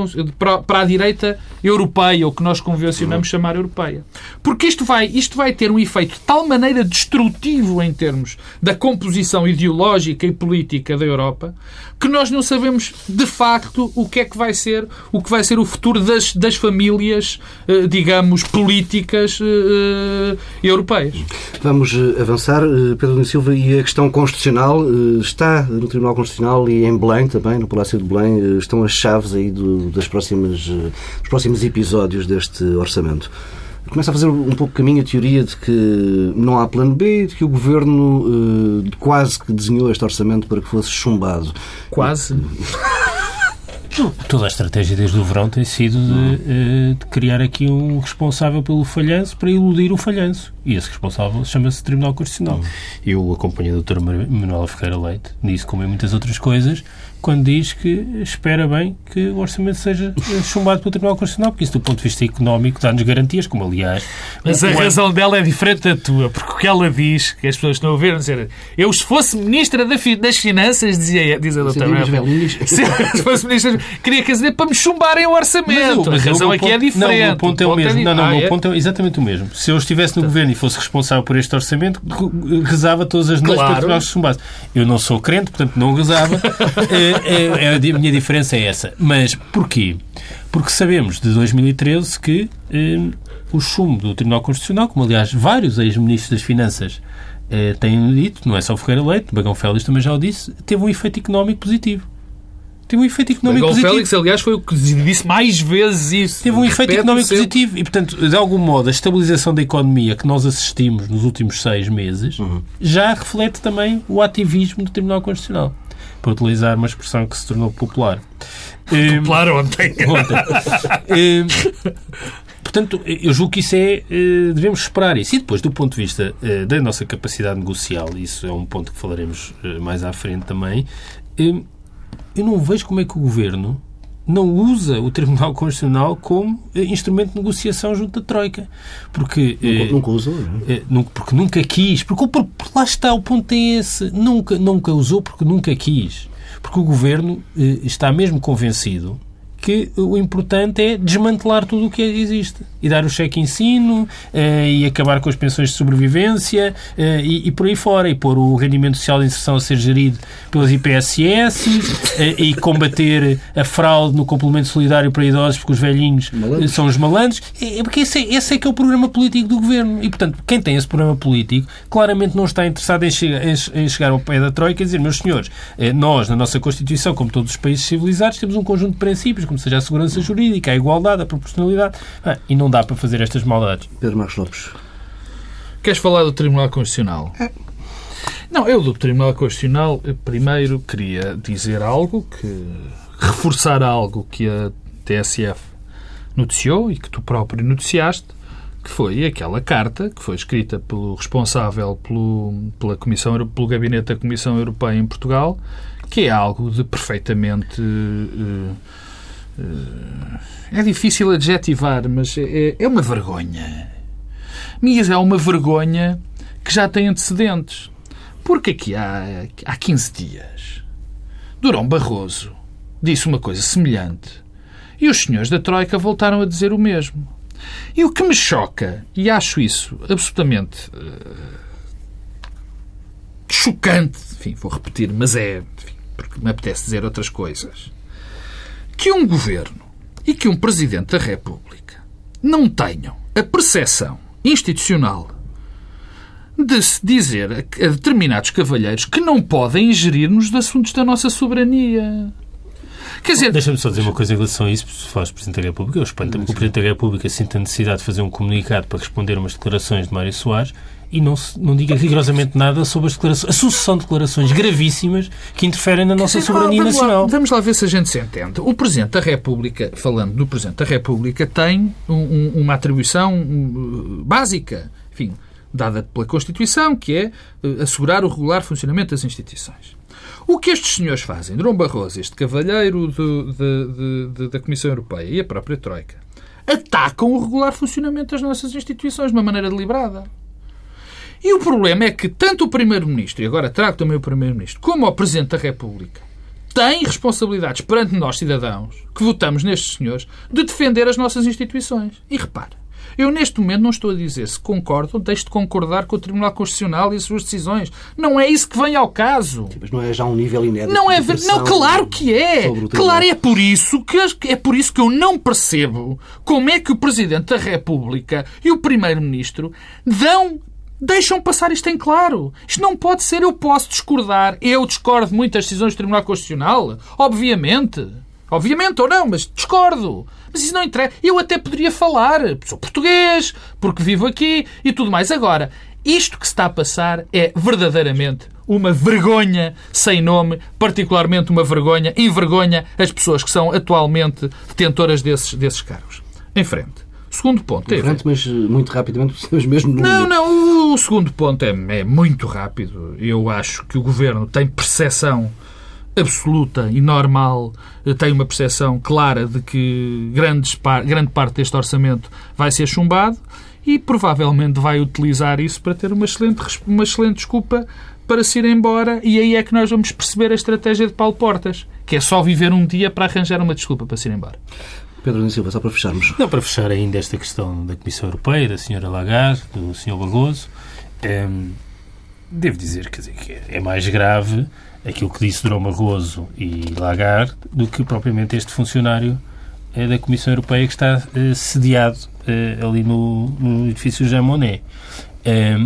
[0.68, 3.32] para a direita europeia, ou que nós convencionamos uhum.
[3.32, 4.04] chamar europeia.
[4.44, 8.76] Porque isto vai, isto vai ter um efeito de tal maneira destrutivo em termos da
[8.76, 11.56] composição ideológica e política da Europa,
[12.00, 15.44] que nós não sabemos de facto o que é que vai ser, o que vai
[15.44, 21.16] ser o futuro das, das famílias, eh, digamos, políticas uh, europeias.
[21.62, 22.62] Vamos avançar,
[22.98, 24.86] Pedro da Silva, e a questão constitucional
[25.20, 29.34] está no Tribunal Constitucional e em Belém também, no Palácio de Belém, estão as chaves
[29.34, 33.30] aí do, das próximas, dos próximos episódios deste orçamento.
[33.90, 37.36] Começa a fazer um pouco caminho a teoria de que não há plano B, de
[37.36, 41.52] que o Governo uh, quase que desenhou este orçamento para que fosse chumbado.
[41.90, 42.36] Quase?
[44.28, 48.64] Toda a estratégia desde o verão tem sido de, eh, de, criar aqui um responsável
[48.64, 50.54] pelo falhanço para iludir o falhanço.
[50.64, 52.62] E esse responsável chama-se Tribunal Constitucional.
[53.06, 56.84] Eu acompanho a doutora Manuela Ferreira Leite, nisso como em muitas outras coisas,
[57.22, 60.14] quando diz que espera bem que o orçamento seja
[60.44, 64.04] chumbado pelo Tribunal Constitucional, porque isso, do ponto de vista económico, dá-nos garantias, como aliás.
[64.44, 67.56] Mas a razão dela é diferente da tua, porque o que ela diz, que as
[67.56, 71.90] pessoas estão a ver, dizer, eu se fosse Ministra das Finanças, dizia, diz a doutora
[72.66, 76.10] se, se fosse Ministra, queria quer dizer para me chumbarem o orçamento.
[76.10, 77.28] Mas, a razão aqui é diferente.
[77.28, 78.00] Não, o ponto é o mesmo.
[78.00, 78.04] É...
[78.04, 78.48] Não, não, ah, o é?
[78.48, 79.50] ponto é exatamente o mesmo.
[79.54, 82.02] Se eu estivesse no governo e fosse responsável por este orçamento,
[82.64, 83.68] rezava todas as noites claro.
[83.68, 84.40] para que o Tribunal chumbasse.
[84.74, 86.40] Eu não sou crente, portanto não rezava.
[87.10, 88.94] é, é, a minha diferença é essa.
[88.98, 89.98] Mas porquê?
[90.52, 93.10] Porque sabemos de 2013 que eh,
[93.52, 97.02] o chumbo do Tribunal Constitucional, como aliás vários ex-ministros das Finanças
[97.50, 100.52] eh, têm dito, não é só o Ferreira Leite, Bagão Félix também já o disse,
[100.66, 102.08] teve um efeito económico positivo.
[102.88, 103.94] Teve um efeito económico Bagão positivo.
[103.94, 106.44] Félix, aliás, foi o que disse mais vezes isso.
[106.44, 107.46] Teve um efeito económico sempre.
[107.46, 107.78] positivo.
[107.78, 111.88] E, portanto, de algum modo, a estabilização da economia que nós assistimos nos últimos seis
[111.88, 112.64] meses uhum.
[112.82, 115.76] já reflete também o ativismo do Tribunal Constitucional
[116.22, 118.20] para utilizar uma expressão que se tornou popular.
[119.20, 119.96] Popular um, ontem.
[120.08, 120.36] ontem.
[121.12, 121.48] um,
[122.64, 124.04] portanto, eu julgo que isso é.
[124.10, 125.36] Eh, devemos esperar isso.
[125.36, 128.92] E depois, do ponto de vista eh, da nossa capacidade negocial, isso é um ponto
[128.92, 130.88] que falaremos eh, mais à frente também,
[131.38, 131.66] eu
[132.38, 133.80] não vejo como é que o governo
[134.30, 138.70] não usa o Tribunal Constitucional como eh, instrumento de negociação junto da Troika.
[139.12, 140.36] Porque, nunca, eh, nunca usou,
[140.68, 142.04] eh, porque nunca quis.
[142.04, 144.12] Porque, porque lá está, o ponto é esse.
[144.12, 146.30] Nunca, nunca usou porque nunca quis.
[146.62, 149.20] Porque o Governo está mesmo convencido
[149.62, 154.72] que o importante é desmantelar tudo o que existe e dar o cheque ensino eh,
[154.72, 158.38] e acabar com as pensões de sobrevivência eh, e, e, por aí fora e pôr
[158.38, 160.18] o rendimento social de inserção a ser gerido
[160.50, 161.68] pelas IPSS
[162.18, 166.72] eh, e combater a fraude no complemento solidário para idosos porque os velhinhos malandros.
[166.72, 169.60] são os malandros é, porque esse é, esse é que é o programa político do
[169.60, 173.90] governo e portanto quem tem esse programa político claramente não está interessado em, em, em
[173.90, 175.52] chegar ao pé da Troika e dizer meus senhores,
[175.96, 179.58] nós na nossa Constituição como todos os países civilizados temos um conjunto de princípios como
[179.58, 183.44] seja a segurança jurídica, a igualdade, a proporcionalidade ah, e não dá para fazer estas
[183.44, 183.90] maldades.
[184.00, 184.70] Pedro Marcos Lopes.
[185.82, 187.34] Queres falar do Tribunal Constitucional?
[187.40, 187.50] É.
[188.52, 192.68] Não, eu do Tribunal Constitucional primeiro queria dizer algo que
[193.20, 194.72] reforçar algo que a
[195.04, 195.60] TSF
[196.36, 198.28] noticiou e que tu próprio noticiaste,
[198.84, 204.16] que foi aquela carta que foi escrita pelo responsável pelo, pela Comissão, pelo Gabinete da
[204.16, 205.58] Comissão Europeia em Portugal,
[206.08, 208.76] que é algo de perfeitamente uh,
[210.72, 213.92] é difícil adjetivar, mas é, é uma vergonha.
[214.82, 216.20] Mas é uma vergonha
[216.64, 217.92] que já tem antecedentes.
[218.44, 220.84] Porque aqui há, há 15 dias,
[221.62, 222.56] Durão Barroso
[223.02, 224.44] disse uma coisa semelhante
[225.00, 227.28] e os senhores da Troika voltaram a dizer o mesmo.
[227.96, 231.60] E o que me choca, e acho isso absolutamente uh,
[233.50, 237.92] chocante, enfim, vou repetir, mas é, enfim, porque me apetece dizer outras coisas,
[239.00, 239.80] que um governo
[240.28, 242.04] e que um Presidente da República
[242.44, 245.32] não tenham a percepção institucional
[246.58, 252.34] de se dizer a determinados cavalheiros que não podem ingerir nos assuntos da nossa soberania.
[253.24, 253.54] Quer dizer...
[253.54, 256.00] Deixa-me só dizer uma coisa em relação a isso, se faz Presidente da República.
[256.00, 259.00] Eu espanto-me que o Presidente da República sinta a necessidade de fazer um comunicado para
[259.00, 260.74] responder a umas declarações de Mário Soares
[261.12, 265.30] e não, se, não diga rigorosamente nada sobre as declarações, a sucessão de declarações gravíssimas
[265.56, 267.22] que interferem na nossa soberania vamos nacional.
[267.24, 268.62] Lá, vamos lá ver se a gente se entende.
[268.62, 274.24] O Presidente da República, falando do Presidente da República, tem um, um, uma atribuição um,
[274.24, 275.34] básica, enfim,
[275.74, 277.32] dada pela Constituição, que é
[277.64, 279.98] uh, assegurar o regular funcionamento das instituições.
[280.48, 284.90] O que estes senhores fazem, Durão Barroso, este cavalheiro do, de, de, de, da Comissão
[284.90, 286.16] Europeia e a própria Troika,
[286.66, 290.24] atacam o regular funcionamento das nossas instituições de uma maneira deliberada.
[291.44, 295.06] E o problema é que tanto o Primeiro-Ministro, e agora trago também o Primeiro-Ministro, como
[295.06, 296.22] o Presidente da República,
[296.74, 302.22] têm responsabilidades perante nós, cidadãos, que votamos nestes senhores, de defender as nossas instituições.
[302.30, 302.80] E repare,
[303.18, 306.20] eu neste momento não estou a dizer se concordo ou deixo de concordar com o
[306.20, 307.92] Tribunal Constitucional e as suas decisões.
[308.16, 309.68] Não é isso que vem ao caso.
[309.72, 310.94] Sim, mas não é já um nível inédito.
[310.94, 311.20] Não é.
[311.20, 312.70] Não, claro que é.
[312.90, 314.18] Claro, é por isso que
[314.48, 318.72] é por isso que eu não percebo como é que o Presidente da República e
[318.72, 319.74] o Primeiro-Ministro
[320.06, 320.62] dão
[321.00, 322.54] deixam passar isto em claro.
[322.68, 323.42] Isto não pode ser.
[323.42, 324.58] Eu posso discordar.
[324.62, 326.98] Eu discordo de muitas decisões do Tribunal Constitucional.
[327.18, 328.08] Obviamente.
[328.52, 330.26] Obviamente ou não, mas discordo.
[330.52, 331.14] Mas isso não interessa.
[331.22, 332.42] Eu até poderia falar.
[332.66, 335.30] Sou português, porque vivo aqui e tudo mais.
[335.32, 335.70] Agora,
[336.04, 342.14] isto que se está a passar é verdadeiramente uma vergonha sem nome, particularmente uma vergonha,
[342.16, 346.22] envergonha as pessoas que são atualmente detentoras desses, desses cargos.
[346.56, 347.10] Em frente.
[347.32, 347.94] Segundo ponto.
[347.94, 349.94] Em frente, mas muito rapidamente, precisamos mesmo.
[349.94, 350.79] Não, não.
[351.00, 353.16] O segundo ponto é, é muito rápido.
[353.18, 355.50] Eu acho que o Governo tem percepção
[356.14, 357.72] absoluta e normal,
[358.18, 363.38] tem uma percepção clara de que grandes, grande parte deste orçamento vai ser chumbado
[363.88, 367.88] e provavelmente vai utilizar isso para ter uma excelente, uma excelente desculpa
[368.28, 371.34] para se ir embora e aí é que nós vamos perceber a estratégia de Paulo
[371.34, 374.60] Portas, que é só viver um dia para arranjar uma desculpa para se ir embora.
[375.24, 376.34] Pedro da Silva, só para fecharmos.
[376.38, 379.08] Não, para fechar ainda esta questão da Comissão Europeia, da Sra.
[379.08, 380.16] Lagarde, do Sr.
[380.18, 380.70] Barroso,
[382.52, 384.68] devo dizer quer dizer, que é mais grave
[385.06, 389.40] aquilo que disse Durão Barroso e Lagarde do que propriamente este funcionário
[389.96, 392.18] eh, da Comissão Europeia que está eh, sediado
[392.48, 394.84] eh, ali no, no edifício Jean Monnet.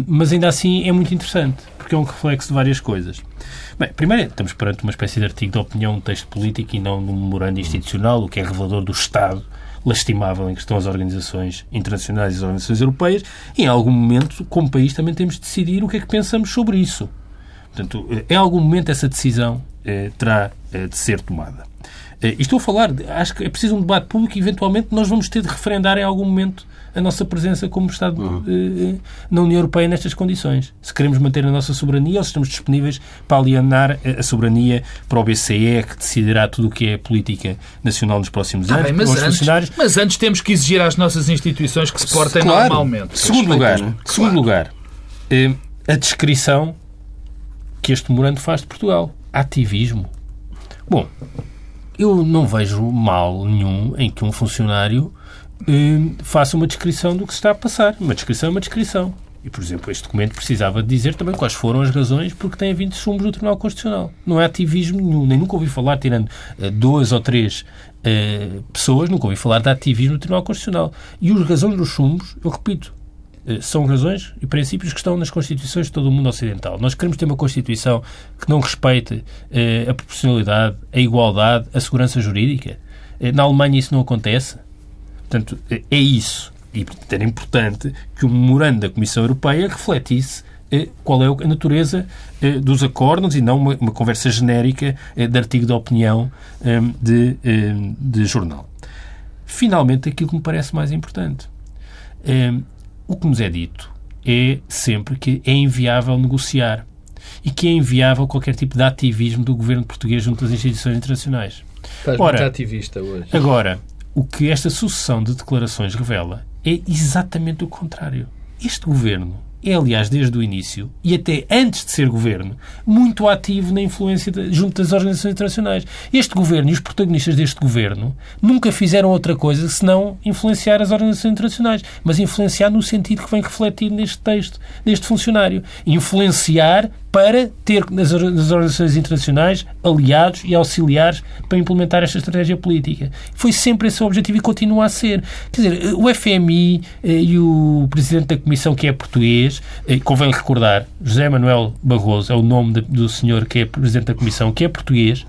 [0.07, 3.21] mas ainda assim é muito interessante, porque é um reflexo de várias coisas.
[3.79, 6.97] Bem, primeiro, estamos perante uma espécie de artigo de opinião, um texto político e não
[6.97, 9.43] um memorando institucional, o que é revelador do Estado
[9.85, 13.23] lastimável em que estão as organizações internacionais e as organizações europeias,
[13.57, 16.51] e em algum momento, como país, também temos de decidir o que é que pensamos
[16.51, 17.09] sobre isso.
[17.73, 21.65] Portanto, em algum momento essa decisão eh, terá eh, de ser tomada.
[22.21, 25.27] Eh, estou a falar, acho que é preciso um debate público e eventualmente nós vamos
[25.27, 26.65] ter de referendar em algum momento
[26.95, 28.43] a nossa presença como Estado uhum.
[28.47, 28.95] eh,
[29.29, 30.73] na União Europeia nestas condições.
[30.81, 35.19] Se queremos manter a nossa soberania ou se estamos disponíveis para alienar a soberania para
[35.19, 38.85] o BCE, que decidirá tudo o que é política nacional nos próximos ah, anos.
[38.85, 42.75] Bem, mas, antes, mas, antes, temos que exigir às nossas instituições que se portem claro.
[42.75, 43.17] normalmente.
[43.17, 43.95] Segundo lugar, né?
[44.05, 44.35] segundo claro.
[44.35, 44.73] lugar
[45.29, 45.53] eh,
[45.87, 46.75] a descrição
[47.81, 49.13] que este memorando faz de Portugal.
[49.31, 50.09] Ativismo.
[50.87, 51.07] Bom,
[51.97, 55.13] eu não vejo mal nenhum em que um funcionário
[55.67, 57.95] eh, faça uma descrição do que se está a passar.
[57.99, 59.13] Uma descrição é uma descrição.
[59.43, 62.95] E, por exemplo, este documento precisava dizer também quais foram as razões porque tem havido
[62.95, 64.11] sumos no Tribunal Constitucional.
[64.25, 65.25] Não é ativismo nenhum.
[65.25, 67.65] Nem nunca ouvi falar, tirando uh, duas ou três
[67.99, 70.93] uh, pessoas, nunca ouvi falar de ativismo no Tribunal Constitucional.
[71.19, 72.93] E as razões dos sumos, eu repito,
[73.45, 76.79] uh, são razões e princípios que estão nas Constituições de todo o mundo ocidental.
[76.79, 78.01] Nós queremos ter uma Constituição
[78.39, 79.25] que não respeite
[79.89, 82.79] a proporcionalidade, a igualdade, a segurança jurídica.
[83.33, 84.57] na Alemanha isso não acontece.
[85.33, 85.57] Portanto,
[85.89, 86.53] é isso.
[86.73, 92.07] E era importante que o memorando da Comissão Europeia refletisse eh, qual é a natureza
[92.39, 96.31] eh, dos acordos e não uma, uma conversa genérica eh, de artigo de opinião
[97.01, 97.35] de,
[97.99, 98.69] de jornal.
[99.45, 101.49] Finalmente, aquilo que me parece mais importante.
[103.07, 103.91] O que nos é dito
[104.25, 106.85] é sempre que é inviável negociar
[107.43, 111.63] e que é inviável qualquer tipo de ativismo do governo português junto às instituições internacionais.
[111.99, 113.25] Estás Ora, muito ativista hoje.
[113.33, 113.79] Agora,
[114.15, 118.27] o que esta sucessão de declarações revela é exatamente o contrário.
[118.63, 119.35] Este governo
[119.65, 124.29] é, aliás, desde o início, e até antes de ser governo, muito ativo na influência
[124.29, 125.85] de, junto das organizações internacionais.
[126.11, 131.31] Este governo e os protagonistas deste governo nunca fizeram outra coisa senão influenciar as organizações
[131.31, 135.63] internacionais, mas influenciar no sentido que vem refletido neste texto deste funcionário.
[135.87, 143.11] Influenciar para ter nas organizações internacionais aliados e auxiliares para implementar esta estratégia política.
[143.35, 145.23] Foi sempre esse o objetivo e continua a ser.
[145.51, 150.31] Quer dizer, o FMI eh, e o Presidente da Comissão, que é português, eh, convém
[150.31, 154.63] recordar, José Manuel Barroso é o nome do senhor que é Presidente da Comissão, que
[154.63, 155.23] é português,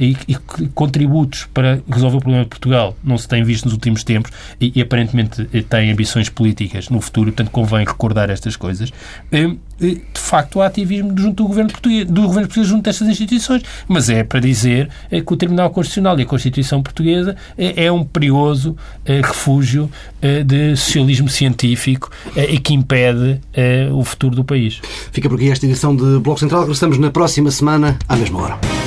[0.00, 0.34] e, e
[0.74, 4.72] contributos para resolver o problema de Portugal não se tem visto nos últimos tempos e,
[4.74, 8.90] e aparentemente eh, tem ambições políticas no futuro, portanto convém recordar estas coisas.
[9.30, 13.62] Eh, de facto, há ativismo junto do governo português, do governo português junto destas instituições,
[13.86, 18.04] mas é para dizer eh, que o Tribunal Constitucional e a Constituição Portuguesa é um
[18.04, 19.90] perigoso refúgio
[20.46, 23.40] de socialismo científico e que impede
[23.92, 24.80] o futuro do país.
[25.12, 26.62] Fica por aqui esta edição de Bloco Central.
[26.62, 28.79] Regressamos na próxima semana, à mesma hora.